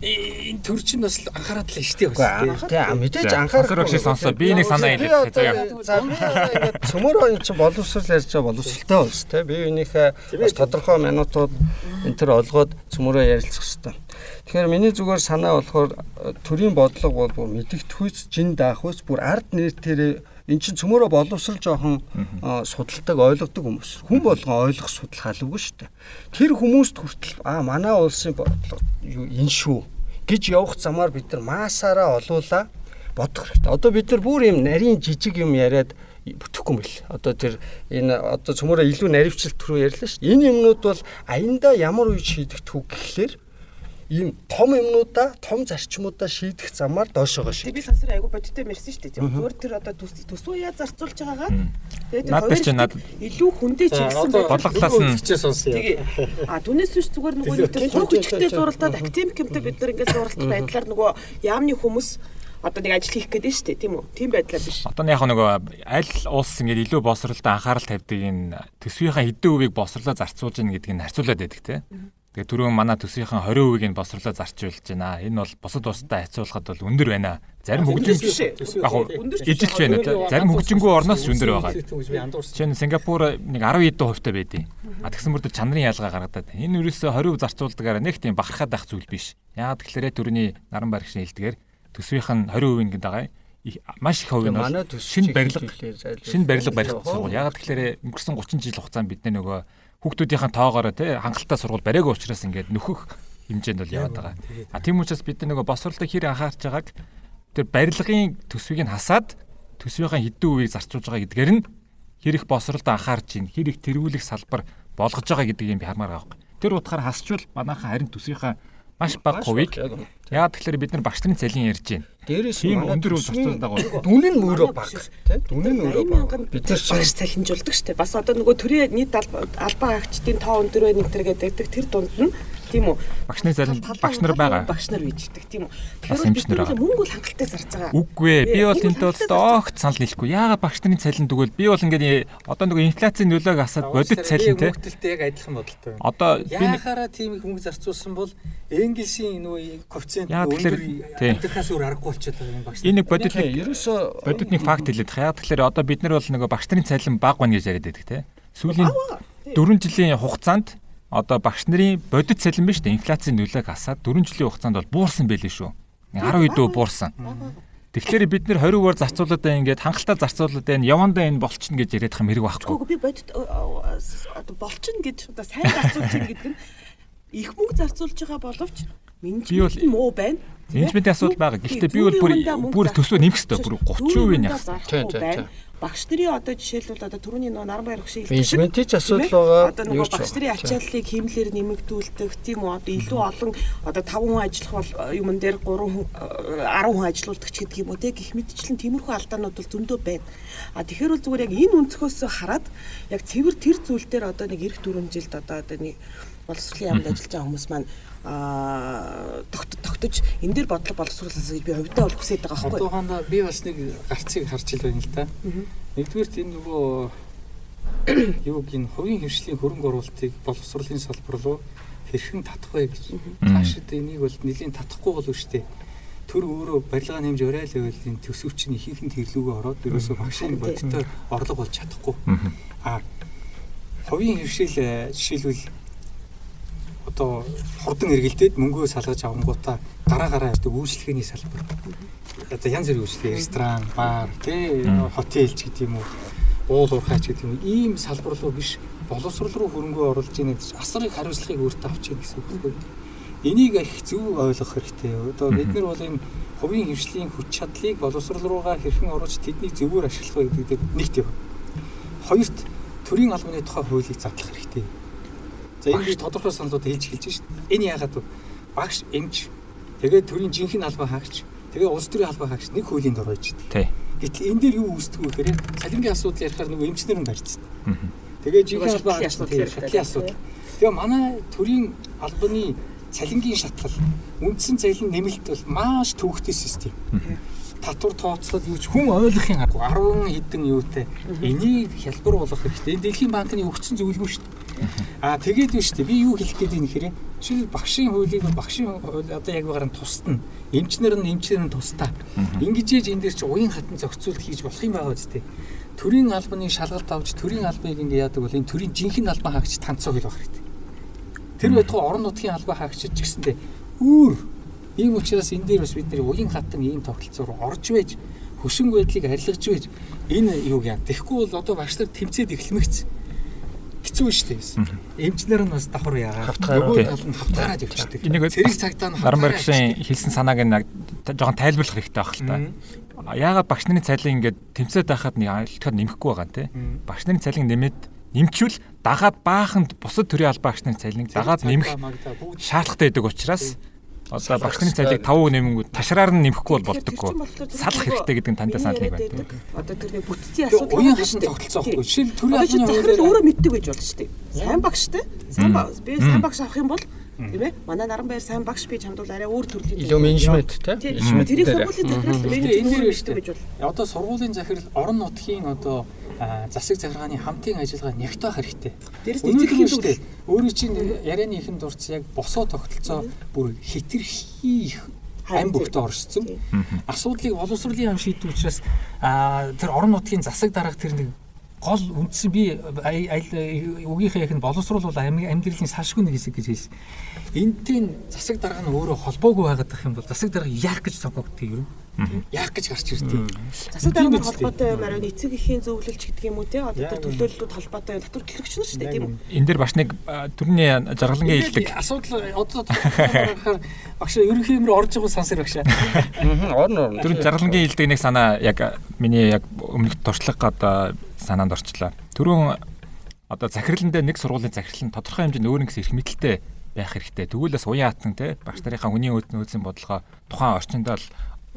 [0.03, 2.19] энэ төр чинь бас анхаарат л штэ бас.
[2.19, 3.87] Үгүй аа мэдээж анхаарах.
[3.87, 4.35] өгч сонсоо.
[4.35, 6.75] Би нэг санаа одоо заяа.
[6.91, 10.07] цөмөрөө эн чинь боловсрал ярьж байгаа боловсралтай болж те би энийхээ
[10.43, 11.51] бас тодорхой минутууд
[12.03, 13.95] энэ төр олгоод цөмөрөө ярилцах хэрэгтэй.
[14.51, 19.47] Тэгэхээр миний зүгээр санаа болохоор э, төрийн бодлого бол бүр мэдгэдөхүйц жин даахүйц бүр ард
[19.55, 20.19] нэртээр
[20.51, 24.03] эн чинь цөмөрөө боловсрал жоохон э, судалдаг ойлгодог хүмүүс.
[24.03, 25.91] Хүн болгон ойлгох судалгаа алгүй шүү дээ.
[26.35, 29.92] Тэр хүмүүст хүртэл аа манай улсын бодлого юу энэ шүү
[30.27, 32.69] гэж явах замаар бид нар маасаараа олуулаа
[33.15, 33.71] бодох хэрэгтэй.
[33.71, 35.93] Одоо бид нар бүр юм нарийн жижиг юм яриад
[36.25, 36.97] бүтэхгүй юм бэл.
[37.11, 37.59] Одоо тэр
[37.91, 40.23] энэ одоо цөмөрөө илүү наривчлалт түрүү ярьлаа шүү.
[40.23, 43.33] Энэ юмнууд бол аяндаа ямар үе шийдэгдэх үг гэхлээр
[44.13, 49.09] ийм том юмнуудаа, том зарчмуудаа шийдэх замаар доошоогоо Тэг би сансар айгу бодиттой мэрсэн шүү
[49.09, 49.25] дээ.
[49.25, 51.49] Зүгээр тэр одоо төс төсөө яа зарцуулж байгаагаа.
[52.13, 54.53] Тэгээд Наад дээр чи над- илүү хүндээ чигсэн байдаг.
[54.53, 55.17] бодлоготлаас нь.
[55.73, 55.97] Тэгээ
[56.45, 60.13] а түүнээс биш зүгээр нөгөө нэг тэр суух хүчтэй зуралдаад академик юмтай бид нар ингээд
[60.13, 61.09] зуралдах байдлаар нөгөө
[61.41, 62.09] яамны хүмүүс
[62.63, 64.03] одоо нэг ажил хийх гэдэг нь шүү дээ тийм үү?
[64.15, 64.77] Тийм байдлаар биш.
[64.87, 65.49] Одоо яг нөгөө
[65.83, 70.95] аль улс ингээд илүү босролтой анхаарал тавьдаг энэ төсвийнхаа хэдэн хувийг босрлоо зарцуулж гин гэдгийг
[70.95, 71.75] нь харьцуулаад байдаг те.
[72.33, 75.21] Тэгээ түрүүн манай төсвийнхаа 20% нь босрлоо зарцуулж байна.
[75.21, 77.37] Энэ бол бусад улстай харьцуулахад бол өндөр байна.
[77.61, 78.57] Зарим хөгжин биш ээ.
[78.57, 80.17] яг хуу эжилч байна те.
[80.33, 81.77] Зарим хөгжингүй орноос өндөр байгаа.
[81.77, 84.65] Нь Сингапур нэг 10 хэдэн хувьтай байдیں۔
[85.05, 86.49] А тэгсэн мөрдө чанарын ялгаа гаргадаг.
[86.57, 89.37] Энэ үрээсээ 20% зарцуулдагаараа нэг тийм бахархаад байх зүйл биш.
[89.53, 91.61] Яагаад тэгэхээр түрүүний наран баригчны хэлдгээр
[91.93, 93.29] төсвийнх нь 20% гэдэг байгаа.
[94.01, 94.57] Маш их хувь нь
[94.97, 95.69] шинэ барилга
[96.25, 97.31] шинэ барилга барих сургууль.
[97.31, 99.63] Ягаад тэгэхээр өнгөрсөн 30 жил хугацаанд бид нөгөө
[100.03, 103.07] хүүхдүүдийн тоогоороо тий хангалттай сургууль бариагүй учраас ингээд нөхөх
[103.47, 104.35] хэмжээнд бол яваад байгаа.
[104.75, 106.87] А тийм учраас бид нөгөө босролтой хэр анхаарч байгааг
[107.55, 109.39] тэр барилгын төсвийг нь хасаад
[109.79, 111.63] төсвийнхаа хэдэн үеийг зарцуулж байгаа гэдгээр нь
[112.23, 116.11] хэр их босролд анхаарч ийн хэр их тэргүүлэх салбар болгож байгаа гэдэг юм би хармаар
[116.19, 116.59] байгаа байхгүй.
[116.59, 118.59] Тэр утгаар хасчвал манайхаа харин төсвийнхаа
[118.99, 122.05] маш бага хувийг яагаад тэгэхээр бид нар багш нарын цалин ярьж байна.
[122.23, 126.07] Дээрээс нь өндөр төсвийн зарцуулдаг бол Дүн нь мөрөө баг тийм дүн нь мөрөө 80
[126.07, 126.19] баг.
[126.23, 127.99] мянган Бид нар багш цалинжуулдаг шүү дээ.
[127.99, 132.13] Бас одоо нөгөө төрийн нийт алба- албан агчдын тоо өндөр байх нэтэр гэдэг тэр дунд
[132.15, 132.31] нь
[132.73, 132.97] тийм үү?
[133.29, 134.61] багшны цалин Талбай- багш нар байгаа.
[134.65, 135.71] Багш нар үйждэг тийм үү?
[136.01, 137.91] Тэгэхээр нар бид нар мөнгө бол хангалттай зарж байгаа.
[137.93, 138.45] Үгүй ээ.
[138.49, 140.27] Би бол тэнтэй бол огт санал нийлэхгүй.
[140.33, 144.57] Яагаад багш нарын цалин тэгвэл би бол ингээд одоо нөгөө инфляцийн нөлөөг асаад бодит цалин
[144.57, 144.73] те.
[144.73, 146.01] Мөнгөлтэй яг адилхан бодолтой байна.
[146.01, 148.31] Одоо би нэг Яахаараа тийм их мөнгө зарцуулсан бол
[148.73, 150.75] Энгельсийн нөгөө коэффициент өндөр
[151.21, 152.81] амьдрахаас өөр аргагүй болчиход байгаа юм багш.
[152.81, 155.13] энэ нэг бодит нэг ерөөсөө бодит нэг факт хэлээд.
[155.13, 158.05] Яагаад тэгэхээр одоо бид нар бол нөгөө багш нарын цалин бага байна гэж яриад байдаг
[158.09, 158.17] те.
[158.57, 158.89] Сүүлийн
[159.53, 160.77] 4 жилийн хугацаанд
[161.13, 162.97] одоо багш нарын бодит цалин биш үү?
[162.97, 165.69] Инфляцийн нөлөөг асаад 4 жилийн хугацаанд бол буурсан байлээ шүү.
[166.17, 167.13] 10 хэдөө буурсан.
[167.93, 170.81] Тэгэхээр бид нэр 20%-аар зарцуулаад байна ингээд хангалттай зарцуулаад байна.
[170.81, 172.73] Явандаа энэ болчихно гэж яриад байгаа хэрэг байхгүй.
[172.73, 173.29] Гэхдээ би бодит
[174.57, 176.57] болчихно гэж одоо сайн зарцуулж чинь гэдэг нь
[177.33, 178.85] их мөнгө зарцуулж байгаа боловч
[179.23, 180.37] менежмент нь муу байна.
[180.69, 181.59] Менежментийн асуудал байгаа.
[181.59, 182.33] Гэхдээ би бол бүр
[182.71, 183.57] бүр төсвөө нэмэх хэрэгтэй.
[183.57, 185.09] Бүр 30% нь байна.
[185.09, 185.47] тийм.
[185.83, 189.75] Багш нарын одоо жишээлбэл одоо түрүүний нөө Наранбаяр хөшиг Менежментийн ч асуудал байгаа.
[189.75, 193.51] Одоо нөгөө багш нарын ачааллыг хэмлэлээр нэмэгдүүлдэг тийм үү одоо илүү олон
[193.83, 197.77] одоо 5 хүн ажиллах бол юмн дээр 3 хүн э, 10 хүн ажиллуулдаг ч гэдэг
[197.83, 200.25] юм уу те гих мэдчлэн тиймэрхүү алдаанууд бол зөндөө байна.
[200.71, 202.65] А тэгэхээр бол зүгээр яг энэ өнцгөөс хараад
[203.11, 205.99] яг цэвэр тэр зүйл дээр одоо нэг эх дөрвөн жилд одоо одоо нэг
[206.47, 207.87] боловсролын яамд ажиллаж байгаа хүмүүс маань
[208.23, 212.79] аа тогт тогтож энэ дээр бодлого боловсруулах гэж би хувьдаа бол хүсэж байгаа байхгүй.
[212.79, 213.77] Одоохондоо би бас нэг
[214.07, 215.23] гарцыг харж ил байна л да.
[215.95, 216.83] Нэгдүгээрт энэ нөгөө
[218.51, 221.57] юуг энэ хувийн хөвшлийн хөрөнгө оруулалтыг боловсролын салбар руу
[222.11, 223.03] хэрхэн татах вэ гэж.
[223.43, 225.63] Цаашид энийг бол нэлийн татахгүй болов штэ.
[226.27, 230.15] Төр өөрөө барилга нэмж орой л байвал энэ төсөвч нь ихэнх нь тэрлүүгээ ороод ерөөсөө
[230.19, 232.15] багшийн бодиттой орлого болж чадахгүй.
[232.83, 233.01] А
[234.07, 235.82] хувийн хөвшил э, жишээлбэл
[237.13, 237.45] одоо
[237.85, 239.77] хурдан эргэлдээд мөнгөө салгаж авангуудаа
[240.09, 241.61] гараа гараа гэдэг үйлчлэгээний салбар.
[242.49, 244.81] Одоо янз бүрийн үйлчлэг, ресторан, бар, тэ
[245.13, 246.05] хотелч гэдэг юм уу,
[246.73, 247.59] уул уурхайч гэдэг юм.
[247.61, 252.37] Ийм салбар руу биш боловсрол руу хөрөнгөө оруулж гэдэг асрыг хариуцлагыг өөртөө авч ийн гэсэн
[252.41, 252.73] үг байхгүй.
[253.45, 255.13] Энийг их зөв ойлгох хэрэгтэй.
[255.13, 256.19] Одоо бид нар бол энэ
[256.57, 261.29] хувийн хөвшлийн хүч чадлыг боловсрол руугаа хэрхэн оруулж тэднийг зөвөр ашиглах вэ гэдэг нэгт юм.
[262.25, 262.57] Хоёрт
[263.05, 265.02] төрийн албаны тухай хуулийг задлах хэрэгтэй.
[265.83, 267.45] За энэ би тодорхой саналууд хэлж хэлж шин.
[267.67, 268.23] Энэ яагаад вэ?
[268.71, 269.51] Багш эмч
[269.99, 271.43] тэгээд төрийн жинхэнэ албан хаагч
[271.75, 273.91] тэгээд улс төрийн албан хаагч нэг хуулийн дор байж дээ.
[274.23, 277.63] Гэтэл энэ дээр юу үүсдэг вэ гэхээр цалингийн асуудал ярихаар нөгөө эмчнэр нь барьцсан.
[278.47, 280.39] Тэгээд жинхэнэ албан хаагч шатлын асуудал.
[280.79, 281.85] Тэгээ манай төрийн
[282.23, 282.63] албаны
[283.11, 283.95] цалингийн шатлал
[284.39, 286.95] үндсэн цалин нэмэлт бол маш төвөгтэй систем
[287.83, 291.03] татвар тооцоод юу ч хүн ойлгохын арга 10 хэдэн юутай
[291.43, 292.95] энийг хялбар болгох хэрэгтэй.
[292.95, 294.62] Энэ дэлхийн банкны өгсөн зөвлөгөө шүү дээ.
[295.21, 297.07] Аа тэгээд биш үү би юу хэлэх гээд байна гэхээр
[297.39, 300.39] шил багшийн хуулийг багшийн одоо яг багаар нь тусдна.
[300.71, 302.11] Эмчнэр нь эмчнэр нь тусдаа.
[302.59, 305.43] Ингэж ээж энэ дээр чи уян хатан зохицуулт хийж болох юм байгаа үстэй.
[305.95, 310.17] Төрийн албаны шалгалт авч төрийн албыг ингэ яадаг бол энэ төрийн жинхэнэ албан хаагч танцог
[310.17, 310.63] л байх хэрэгтэй.
[311.59, 313.55] Тэр байтугай орон нутгийн албан хаагчид ч гэсэндээ
[314.01, 314.35] өөр
[314.97, 318.13] Ийм учраас энэ дээр бас бид нэр уян хатан ийм тогтолцоо руу орж байж
[318.61, 319.89] хөшин байдлыг арилгаж байж
[320.29, 321.01] энэ юуг яа.
[321.01, 322.95] Тэгэхгүй бол одоо багш нар тэмцээд эхлэмэгц
[324.03, 325.31] хэцүү шүү дээ.
[325.31, 328.19] Эмчнэр нь бас давхар яагаад нөгөө тал нь хавтгараад явчихдаг.
[328.27, 330.75] Энийг цэрэг цагтаа нь Наран багшийн хэлсэн санааг нь
[331.23, 332.55] жоохон тайлбарлах хэрэгтэй байх л та.
[333.31, 336.63] Яагаад багш нарын цалин ингээд тэмцээд байхад нэг айлтгаар нэмэхгүй байгаа юм те.
[337.07, 337.99] Багш нарын цалин нэмээд
[338.33, 341.95] нэмчүүл дагаад бааханд бусад төрлийн албан багш нарын цалиныг дагаад нэмэх
[342.57, 343.77] шаардлагатай байдаг учраас
[344.33, 347.31] Одоо багш нарын цалийг 5% нэмэнгүү ташраар нь нэмэхгүй бол болдоггүй.
[347.69, 349.45] Салах хэрэгтэй гэдэг нь тандаа санал нэг байна.
[349.77, 352.01] Одоо тэр нэг бүтцийн асуудал уян хашин тогтолцоо байхгүй.
[352.01, 354.31] Жишээл төрийн хуулиар өөрөө мэддэг гэж болж штеп.
[354.57, 355.21] Сайн багштай.
[355.53, 355.71] Сайн
[356.01, 357.03] би сайн багш авах юм бол
[357.37, 360.71] тийм ээ манай наран байр сайн багш би чамд бол арай өөр төрлийн илүү менежмент
[361.01, 363.47] тийм тэрийг сургуулийн захирал менежмент энэ шүү гэж
[363.81, 366.05] бол одоо сургуулийн захирал орон нутгийн одоо
[366.71, 368.93] засаг захиргааны хамтын ажиллагаа нягтах хэрэгтэй.
[369.25, 370.17] Дээрээс эцэг хэм шүү дээ.
[370.47, 375.01] Өөрийн чинь ярианы ихэн дурц яг босоо тогтолцоо бүр хитрхи их
[375.49, 376.47] ам бүгд оршсон.
[377.07, 378.81] Асуудлыг боловсролын ам шийддэг учраас
[379.21, 381.29] тэр орон нутгийн засаг дарга тэр нэг
[381.83, 386.91] гол үндсэн би үгийнхээ яг нь боловсруулал амьдралын салшгүй нэг хэсэг гэж хэлсэн.
[387.53, 391.83] Энтийн засаг дарга нь өөрөө холбоогүй байгаад байх юм бол засаг дарга яах гэж сонгогддог
[391.83, 391.85] юм.
[392.53, 393.49] Яах гэж гарч ирдэг.
[393.73, 397.73] Засаг дарга холбоотой юм арай эцэг эхийн зөвлөлч гэдэг юм уу те одоо тэр төлөөллүүд
[397.73, 399.33] холбоотой татвар төлөгч нь шүү дээ тийм үү.
[399.49, 400.13] Энэ дээр бас нэг
[400.57, 403.77] төрний жаргалангийн хэлдэг асуудал одоо гарахаар
[404.21, 405.81] багш ерөнхий юмруу орж байгаа сансар багш.
[405.81, 407.21] Орно орно.
[407.21, 412.15] Тэр жаргалангийн хэлдэг нэг санаа яг миний яг өмнөх туршлага одоо санаанд орчлоо.
[412.33, 412.79] Түрүүн
[413.51, 416.55] одоо захирлан дээр нэг сургуулийн захирал нь тодорхой хэмжээнд өөр нэгс эрх мэдэлтэй
[416.95, 417.51] байх хэрэгтэй.
[417.51, 421.25] Тэгвэл бас уян хатан те багш нарынхаа хүний өөдсөн бодлогоо тухайн орчинд л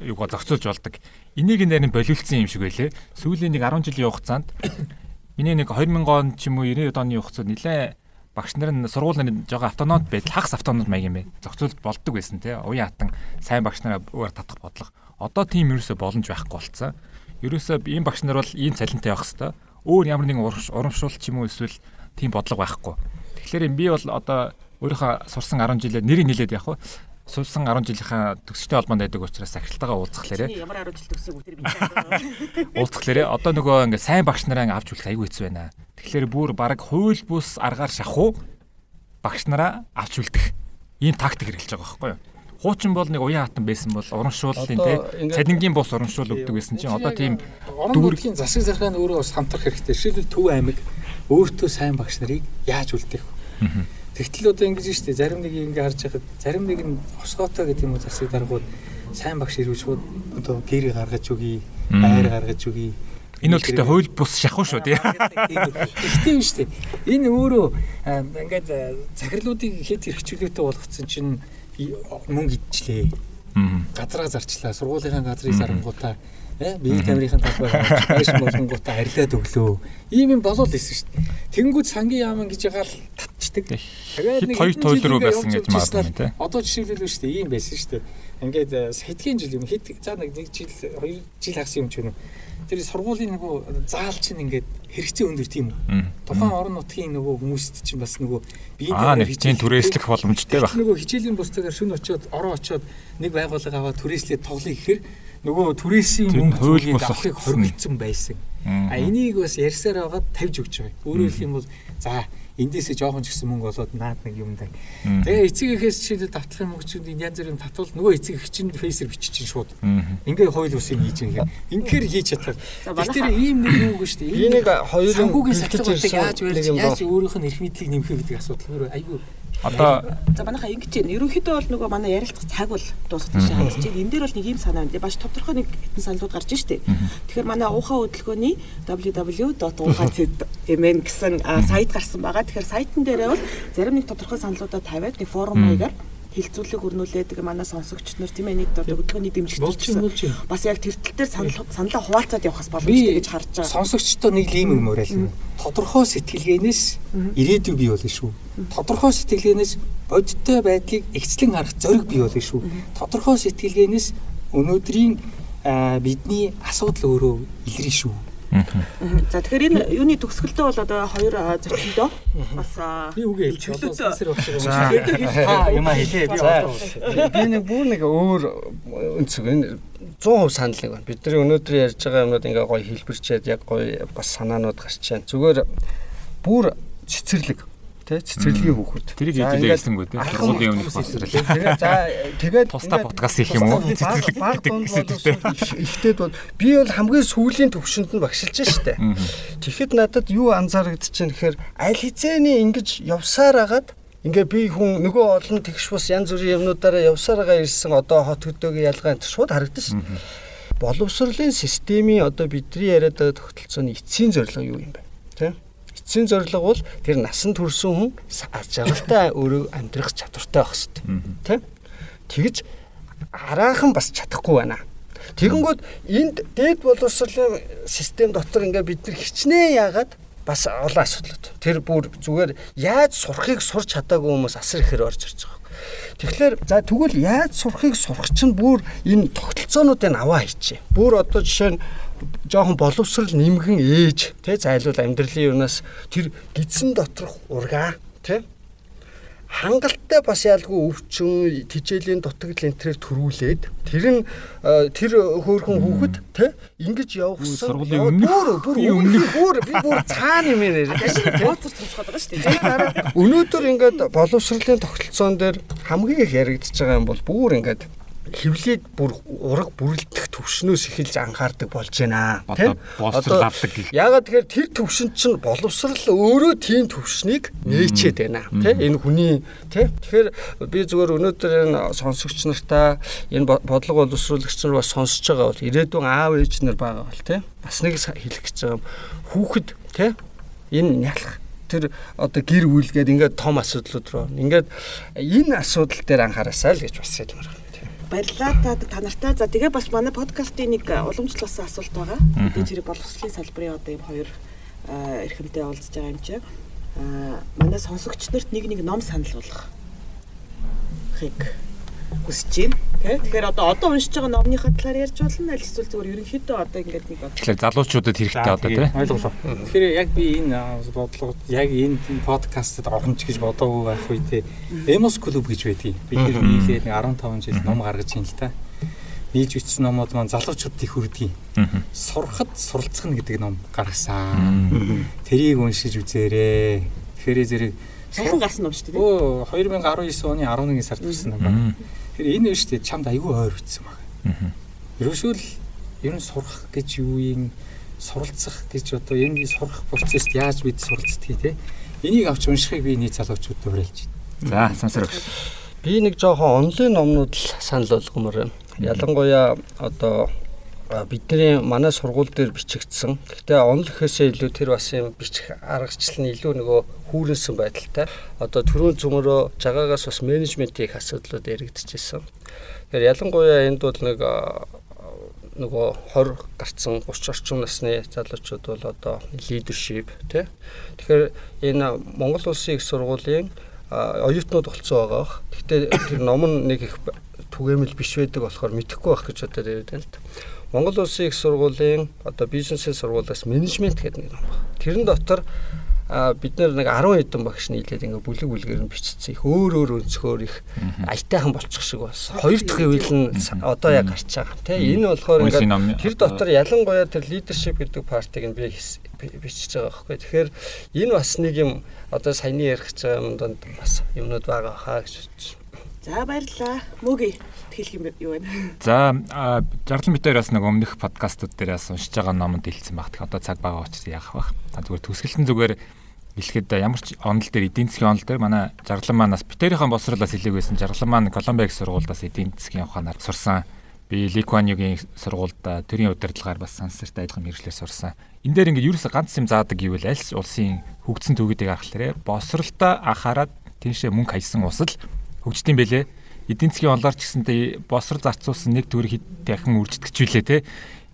[0.01, 0.95] юугаа зохицуулж болдог.
[1.37, 2.93] Энийг нэрийн болиулсан юм шиг байлээ.
[3.17, 4.49] Сүүлийн нэг 10 жилийн хугацаанд
[5.37, 7.97] миний нэг 2000 он ч юм уу 90 оны хугацаанд нэлээ
[8.37, 11.29] багш нар нь сургуулийн жоо автономт байдал хагас автономт маяг юм бэ.
[11.41, 12.61] Зохицуулт болдог байсан те.
[12.61, 13.11] Уян хатан
[13.41, 14.93] сайн багш нараа татах бодлого.
[15.17, 16.93] Одоо тийм ерөөсө боломж байхгүй болцсон
[17.43, 21.43] ерөөсөө ийм багш нар бол ийм цалинтай явах хэвээр өөр ямар нэгэн урамшуулт ч юм
[21.43, 21.75] уу эсвэл
[22.17, 22.95] тийм бодлого байхгүй.
[23.45, 26.81] Тэгэхээр би бол одоо өөрийнхөө сурсан 10 жилээ нэрийг нэлээд явах
[27.27, 30.47] суулсан 10 жилийнхаа төгсчтэй холбоонд байдаг учраас сахилтаагаа уулзахлаарэ.
[30.63, 31.67] Ямар 10 жил төгсөөг тэр би.
[32.79, 35.75] Уулзахлаарэ одоо нөгөө ингээ сайн багш нараа авч үлэх аягүй хэцүү байна.
[35.99, 38.39] Тэгэхээр бүр баг хууль бус аргаар шахуу
[39.27, 40.55] багш нараа авч үлдэх
[41.03, 42.36] ийм тактик хэрэглэж байгаа байхгүй юу?
[42.63, 46.91] Хуучин бол нэг уян хатан байсан бол урамшууллын тий цалингийн бус урамшуул өгдөг байсан чинь
[46.91, 47.37] одоо тийм
[47.69, 49.93] дүүргийн засаг захиргааны өөрөө бас хамтрах хэрэгтэй.
[49.93, 50.79] Жишээлбэл Төв аймаг
[51.29, 53.85] өөртөө сайн багш нарыг яаж үлдээх вэ?
[54.17, 57.99] Тэгтэл одоо ингэж штэ зарим нэг ингэ харж байхад зарим нэг нь осгоотой гэдэг юм
[57.99, 58.65] уу засаг даргууд
[59.13, 60.01] сайн багш ирүүл шууд
[60.41, 61.61] одоо гэрээ гаргаж өгье,
[61.93, 62.97] байр гаргаж өгье.
[63.45, 64.97] Энэ бол гэхдээ хууль бус шахуу шүү тий.
[64.97, 66.65] Гэхдээ юм штэ.
[67.05, 67.67] Энэ өөрөө
[68.49, 68.69] ингээд
[69.13, 71.45] захирлуудыг хэд хэрэгчлөөтэй болгоцсон чинь
[71.79, 73.11] мөнгө идчихлээ.
[73.97, 74.73] Газраа зарчлаа.
[74.73, 76.17] Сургуулийнхаа газрыг зарангуудаа
[76.61, 77.71] э биеийн тамирын талбай
[78.17, 79.77] маш болгонгуудаа арилаад өглөө.
[80.11, 81.25] Ийм юм болол исэн шүү дээ.
[81.53, 83.77] Тэнгүүд сангийн яаман гэж ягаал татчихдаг.
[83.77, 86.33] Тэгээд нэг хоёр туйл руу байсан гэж магадгүй тий.
[86.41, 87.37] Одоо жишээлбэл шүү дээ.
[87.45, 88.03] Ийм байсан шүү дээ.
[88.41, 88.73] Ингээд
[89.05, 92.17] хэдхэн жил юм хэд за нэг жил хоёр жил хагас юм ч юм
[92.67, 94.67] тэр сургуулийн нөгөө заал чинь ингээд
[94.97, 96.09] хэрэгцээ өндөр тийм үү.
[96.25, 98.41] Тухайн орон нутгийн нөгөө хүмүүст чинь бас нөгөө
[98.81, 100.73] биеийн хичээл түрээслэх боломжтой байх.
[100.73, 102.83] Нөгөө хичээлийн бусдаар шүн очиод ороо очиод
[103.21, 105.01] нэг байгууллага аваад түрээслээд тоглоё гэхээр
[105.45, 107.61] нөгөө түрээсийн мөнгө бус авахыг болсон.
[107.61, 108.37] хоригдсан байсан.
[108.67, 111.05] А энийг бас ярьсаар байгаад тавьж өгч байгаа.
[111.07, 111.67] Өөрөөр хэлэх юм бол
[112.03, 112.27] за
[112.57, 114.73] эндээсээ жоохон ч гэсэн мөнгө олоод наад нэг юм даа.
[115.05, 119.13] Тэгээ эцэг эхээс чинь давтах юм өгч янз бүрийн татвал нөгөө эцэг эх чинь фейсэр
[119.13, 119.69] бичиж чинь шууд.
[120.25, 121.49] Ингээ хууль бусын хийж байгаа.
[121.69, 122.57] Ингээр хийж чадах.
[122.89, 124.49] Тэгэхээр ийм нэг юу гэж дээ.
[124.49, 128.89] Энийг хоёрын санхүүгийн сахилгуудыг ирсэн яаж юм яаж өөрийнх нь эрх мэдлийг нэмэх гэдэг асуудал
[128.89, 129.21] айгүй
[129.63, 130.03] Одоо
[130.37, 131.17] За манайхаа ингэж байна.
[131.17, 134.01] Ерөнхийдөө бол нөгөө манай ярилцах цаг бол дуусах тийш хандж байна.
[134.05, 135.01] Энэ дээр бол нэг юм санаа байна.
[135.01, 136.85] Баш тодорхой нэг хэдэн саналууд гарч штэ.
[136.85, 140.29] Тэгэхээр манай уухаа хөдөлгөөний www.uhac.mn
[141.01, 142.45] гэсэн сайт гарсан байгаа.
[142.45, 143.41] Тэгэхээр сайтн дээрээ бол
[143.73, 145.97] зарим нэг тодорхой саналуудаа тавиад нэг форум маягаар
[146.37, 150.33] хилцүүлэг өрнүүлээд манай сонсогч нар тийм ээ нэг хөдөлгөөний дэмжигч болж юм болж юм.
[150.45, 153.73] бас яг тэр тал дээр санал саналаа хуваалцаад явахаас боломжтой гэж харж байгаа.
[153.73, 155.33] Сонсогчдоо нэг ийм юм уриална.
[155.57, 156.81] Тодорхой сэтгэлгээнээс
[157.41, 158.31] ирээдүй бий болно шүү.
[158.77, 159.73] Тодорхой сэтгэлгээнээс
[160.13, 162.61] бодиттой байдлыг ихцлэн харах зориг бий болно шүү.
[163.01, 164.07] Тодорхой сэтгэлгээнээс
[164.53, 165.13] өнөөдрийн
[166.05, 167.35] бидний асуудал өөрөө
[167.67, 168.26] илэрнэ шүү.
[168.51, 172.09] За тэгэхээр энэ юуны төгсгөлдөө бол одоо хоёр зөрчилдөө
[172.57, 172.73] бас
[173.17, 173.75] Би үгүй хэлж.
[174.63, 176.31] За юм хэлээ.
[176.39, 178.43] За би нэг бүр нэг өөр
[179.21, 179.79] өнцөг энэ
[180.23, 181.07] 100% санал нэг байна.
[181.07, 185.27] Бидний өнөөдөр ярьж байгаа юмнууд ингээ гоё хэлбэрчээд яг гоё бас санаанууд гарч байна.
[185.27, 185.59] Зүгээр
[186.47, 186.65] бүр
[187.07, 187.67] цэцэрлэг
[188.07, 189.07] тий цэцэрлэгийн хүүхэд.
[189.19, 190.21] тэрийг ингээд хэлсэнгүй тий.
[190.23, 191.35] Сургуулийн өмнөх боловсрал.
[191.75, 192.07] За
[192.39, 193.83] тэгээд Тусдаа подкаст хийх юм уу?
[193.83, 195.75] Цэцэрлэг гэдэг гэдэг.
[195.75, 198.95] Ихтэйд бол би бол хамгийн сүүлийн төвшөнд нь багшилж штэ.
[199.59, 205.27] Тэгэхэд надад юу анзаарэгдэж байна гэхээр аль хизээний ингэж явсаар агаад ингээ би хүн нөгөө
[205.43, 209.51] олон тэгш бас янз бүрийн юмнуудаараа явсаар байгаа ирсэн одоо хот хөдөөгийн ялгаа энэ шууд
[209.51, 210.03] харагдаж шин.
[210.79, 215.01] Боловсролын системийн одоо бидний яриад байгаа тогтолцооны эцсийн зорилго юу юм бэ?
[215.35, 215.55] Тэ?
[216.07, 218.11] Эцсийн зорилго бол тэр насан турсан хүн
[218.55, 221.03] ар жаргалтай өөрөө амьдрах чадвартай байх хэрэгтэй.
[221.43, 221.55] Тэ?
[222.31, 222.63] Тэгж
[223.35, 224.79] араахан бас чадахгүй байна.
[225.35, 227.59] Тэгэнгүүт энд дээд боловсролын
[227.91, 230.15] систем дотор ингээ бид нар хичнээн яагаад
[230.47, 231.45] бас олон асуудлууд.
[231.59, 235.67] Тэр бүр зүгээр яаж сурахыг сурч чадаагүй хүмүүс асар ихээр орж ирж байгаа.
[236.23, 240.79] Тэгэхээр за тэгвэл яаж сурахыг сурах чинь бүр энэ тогтолцоонуудыг аваа хийчээ.
[240.95, 241.83] Бүр одоо жишээ нь
[242.51, 248.43] жоохон боловсрал нэмгэн ээж тэ зайлуул амьдралын юунаас тэр гидсэн доторх ургаа тэ.
[249.47, 254.21] Хангалттай бас ялгүй өвчин тижээлийн дутагдал энтрээр төрүүлээд тэр нь
[254.67, 256.51] э, тэр хөөрхөн хүүхэд те
[256.83, 258.11] ингэж явахсан бүр
[258.59, 263.15] бүр би өмнөх бүр би бүр цаана юм яриад те Ууцар цуцгаад байгаа шүү дээ.
[263.15, 265.57] өнөөдөр ингээд боловсролын тогтолцоон дээр
[265.87, 267.87] хамгийн их яригдчихэж байгаа юм бол бүр ингээд
[268.35, 272.43] хевлийг бүр ураг бүрлдэх төвшнөөс эхэлж анхаардаг болж байна.
[273.23, 273.93] Одоо авдаг гэх.
[273.95, 278.43] Ягаад тэгэхээр тэр төвшин чинь боловсрал өөрөө тийм төвшнийг нээчээд байна.
[278.51, 279.35] Тий энэ хүний
[279.71, 280.29] тий тэгэхээр
[280.67, 282.99] би зүгээр өнөөдөр энэ сонсогч нартаа
[283.31, 287.23] энэ бо- бодлого боловсруулагч нар бас сонсож байгаа бол ирээдүйн аав ээж нар байгаа бол
[287.23, 288.81] тий бас нэг хэлэх гэж байгаа
[289.31, 290.11] хүүхэд тий
[290.75, 294.67] энэ нялх тэр одоо гэр бүлгээд ингээд том асуудлууд руу ингээд
[295.19, 297.66] энэ асуудал дээр анхаараасаа л гэж бас хэлмээр байна
[298.11, 299.35] Баярлалаа та та нартай.
[299.35, 302.19] За тэгээ бас манай подкастын нэг э, уламжлалсан асуулт байгаа.
[302.39, 304.29] Мэдээж хэрэг боловсролын салбарын одоо юм хоёр
[304.87, 306.39] э, эрхэмтэй уулзж байгаа юм чи.
[306.95, 309.67] Аа манай сонсогч нарт нэг нэг ном санал болгох
[311.19, 311.35] хийг
[312.27, 312.77] хүсэж байна.
[313.03, 313.19] Тэ?
[313.23, 317.07] Тэгэхээр одоо одоо уншиж байгаа номныхаа талаар ярьж болно аль эсвэл зүгээр ерөнхийдөө одоо ингээд
[317.07, 318.89] нэг Тэгэхээр залуучуудад хэрэгтэй одоо тий.
[318.99, 319.33] ойлголоо.
[319.47, 324.43] Тэгэхээр яг би энэ аа, бодлогод яг энэ подкастад орхомч гэж бодоогүй байх үедээ
[324.91, 328.51] Emos клуб гэж байдгийг бид нийлээд нэг 15 жил ном гаргаж ийн л та.
[329.35, 331.35] Нийж бичсэн номууд маань залуучуудыг хүрдгийг
[331.93, 335.13] сурахад суралцах нь гэдэг ном гаргасан.
[335.29, 336.89] Тэрийг уншиж үзээрэй.
[337.21, 337.73] Тэгэхээр зэрэг
[338.17, 338.99] сайхан гарсан ном шүү дээ.
[338.99, 341.75] Өө 2019 оны 11 сард гарсан ном байна.
[342.17, 344.53] Тэгэхээр энэ нь шүү дээ чамд айгүй ойр бичсэн байна.
[345.01, 345.45] Ерөөсөө л
[346.03, 347.43] ер нь сурах гэж юу юм
[347.99, 351.57] суралцах гэж одоо энэ сурах процесст яаж бид суралцдгийг те
[352.03, 354.09] энийг авч уншихыг би нийт залуучуудад уриалж
[354.41, 354.75] За байна.
[354.77, 355.21] сансар багш.
[355.83, 358.53] Би нэг жоохон онлайн номнууд л санал болгомоор байна.
[358.79, 360.29] Ялангуяа одоо
[361.11, 363.19] бидний манай сургууль дээр бичигдсэн.
[363.27, 366.81] Гэхдээ онл гэхээсээ илүү тэр бас юм бичих аргачлал нь илүү нөгөө
[367.11, 368.07] хүүрэнсэн байдалтай.
[368.39, 372.23] Одоо төрөө зөмөрөө жагаагаас бас менежментийн асуудлууд яригдчихсэн.
[372.23, 374.19] Тэгэхээр ялангуяа энд бол нэг
[375.57, 379.15] нөгөө 20 гарцсан 30 орчим насны залуучууд бол одоо
[379.49, 380.47] лидершип тий.
[381.03, 381.33] Тэгэхээр
[381.67, 383.51] энэ Монгол улсын их сургуулийн
[383.91, 385.43] оюутнууд болцсон байгаа.
[385.51, 385.81] Гэхдээ
[386.15, 387.01] тэр ном нь нэг их
[387.57, 390.19] түгээмэл биш байдаг болохоор мэдэхгүй байх гэж бодоод яриад байна л да.
[390.73, 394.79] Монгол улсын их сургуулийн одоо бизнесийн сургуулиас менежмент гэдэг нэг ном байна.
[394.83, 395.45] Тэрэн дотор
[396.09, 399.35] а бид нар нэг 10 хэдэн багш нийлээд ингээ бүлэг бүлгээр нь бичсэн.
[399.35, 400.63] Их өөр өөр өнцгөр их
[401.03, 402.31] аятайхан болчих шиг бас.
[402.31, 404.55] Хоёр дахь үйл нь одоо яг гарч байгаа.
[404.63, 408.71] Тий энэ болохоор ингээ тэр дотор ялангуяа тэр лидершип гэдэг партиг нь би
[409.43, 410.19] бичиж байгаа байхгүй.
[410.23, 410.49] Тэгэхээр
[410.95, 411.71] энэ бас нэг юм
[412.15, 415.59] одоо саяны ярих гэж байгаа юм донд бас юмнууд байгаа хаа гэж.
[416.07, 416.87] За баярлалаа.
[417.03, 417.35] Мөги
[417.77, 418.43] хэлэх юм юу вэ?
[418.81, 419.13] За
[419.85, 423.13] жарлан бид хоёр бас нэг өмнөх подкастууд дээр бас уншиж байгаа номонд хэлсэн баг.
[423.13, 424.43] Тэгэхээр одоо цаг байгаа учраас яах вэ?
[424.81, 425.73] Зүгээр төсгөлтөн зүгээр
[426.37, 430.33] хэлэхэд ямар ч онол дээр эдийн засгийн онол дээр манай жаргалан маань бас битэрийн босруулаас
[430.37, 430.77] хэлээг байсан.
[430.77, 433.65] Жаргалан маань Колумбиаг сургуульдаас эдийн засгийн ухаанаар сурсан.
[434.13, 438.13] Би Ликваниугийн сургуульд төрийн удирдлагаар бас сансартай адилхан мэрэгчлэр сурсан.
[438.45, 443.51] Энд дээр ингээд ерөөсө ганц юм заадаг гэвэл аль улсын хөгжсөн төвүүдийг харахлаарэ босролтой анхаарад
[443.81, 444.93] тийшээ мөнгө хаясан усал
[445.43, 446.05] хөгждөйм бэлээ
[446.47, 450.63] эдийн засгийн онлоор ч гэсэнтэй босрол зарцуулсан нэг төгрөг дахин үржигдчихвүлээ те.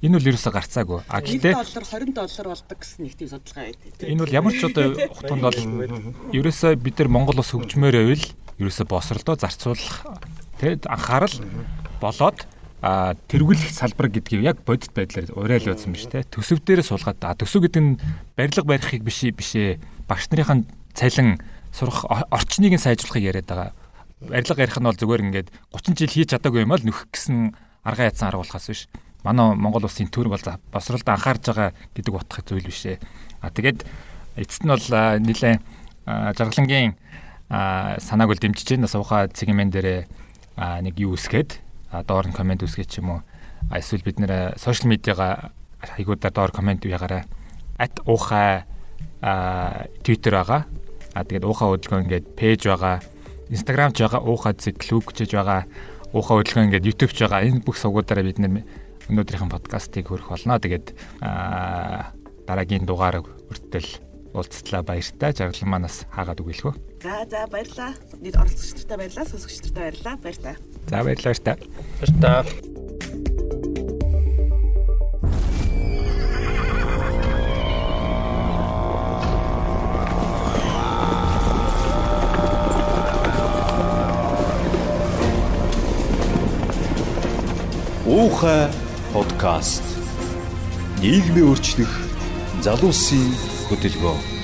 [0.02, 1.00] Энэ бол ерөөсө гарцаагүй.
[1.06, 4.02] А гэхдээ доллар 20 доллар болдог гэсэн нэг тийм судалгаа байдаг.
[4.02, 5.58] Энэ бол ямар ч одоо хутганд бол
[6.34, 8.26] ерөөсө бид нар Монгол ус хөгжмөр байвал
[8.58, 10.02] ерөөсө босролдоо зарцуулах
[10.58, 11.32] те анхаарал
[12.02, 12.46] болоод
[12.82, 17.38] а тэргүүлэх салбар гэдгийг яг бодит байдлаар уриал байсан биз те төсөв дээрээ суулгаад а
[17.38, 17.98] төсөв гэдэг нь
[18.34, 19.78] барилга барихыг биш бишээ
[20.10, 21.38] багш нарын цалин
[21.70, 22.02] сурах
[22.34, 23.70] орчныг нь сайжруулахыг яриад байгаа
[24.28, 27.54] барилга ярих нь бол зүгээр ингээд 30 жил хийж чадаагүй юм аа л нөхөх гэсэн
[27.82, 28.82] арга ядсан арга болохоос биш.
[29.22, 32.98] Манай Монгол улсын төрөг бол босролд анхаарж байгаа гэдэг утгах зүйл биш ээ.
[33.42, 33.82] А тэгээд
[34.38, 35.62] эцэст нь бол нэлээд
[36.06, 36.94] жаргалангийн
[37.50, 38.90] санааг бол дэмжиж байна.
[38.90, 40.06] Сууха цэгмэн дээр
[40.56, 41.58] нэг юу үсгээд
[42.06, 43.20] доор нь комент үсгээд ч юм уу.
[43.70, 47.26] Эсвэл бид нэр сошиал медиагаа хайгуудаар доор комент ягараа.
[47.78, 48.66] At уухай
[50.02, 50.66] Twitter байгаа.
[51.14, 53.02] А тэгээд уухай хөдөлгөөн ингээд пэйж байгаа
[53.52, 55.68] Instagram ч байгаа, уухад клуб гэж байгаа,
[56.16, 57.44] уухаа хөдөлгөөн ингээд YouTube ч байгаа.
[57.44, 58.64] Энэ бүх сувгуудаараа бид нэр
[59.12, 60.56] өнөөдрийнхэн подкастыг хөрөх болно.
[60.56, 60.96] Тэгээд
[62.48, 64.00] дараагийн дугаар хүртэл
[64.32, 65.36] уулзтлаа баяртай.
[65.36, 66.74] Жаргалан манаас хаагаад үгэлэх үү.
[67.04, 67.92] За за баярлаа.
[68.24, 70.16] Нийт оролцогч нартай баярлаа, сонсогч нартай баярлаа.
[70.16, 70.56] Баяртай.
[70.88, 71.56] За баярлалаа баяртай.
[72.00, 73.91] Баяртай.
[88.04, 88.66] Уухай
[89.12, 89.84] подкаст.
[90.98, 91.92] Нийгмийн өөрчлөх
[92.58, 93.30] залуусын
[93.70, 94.41] хөтөлбөр.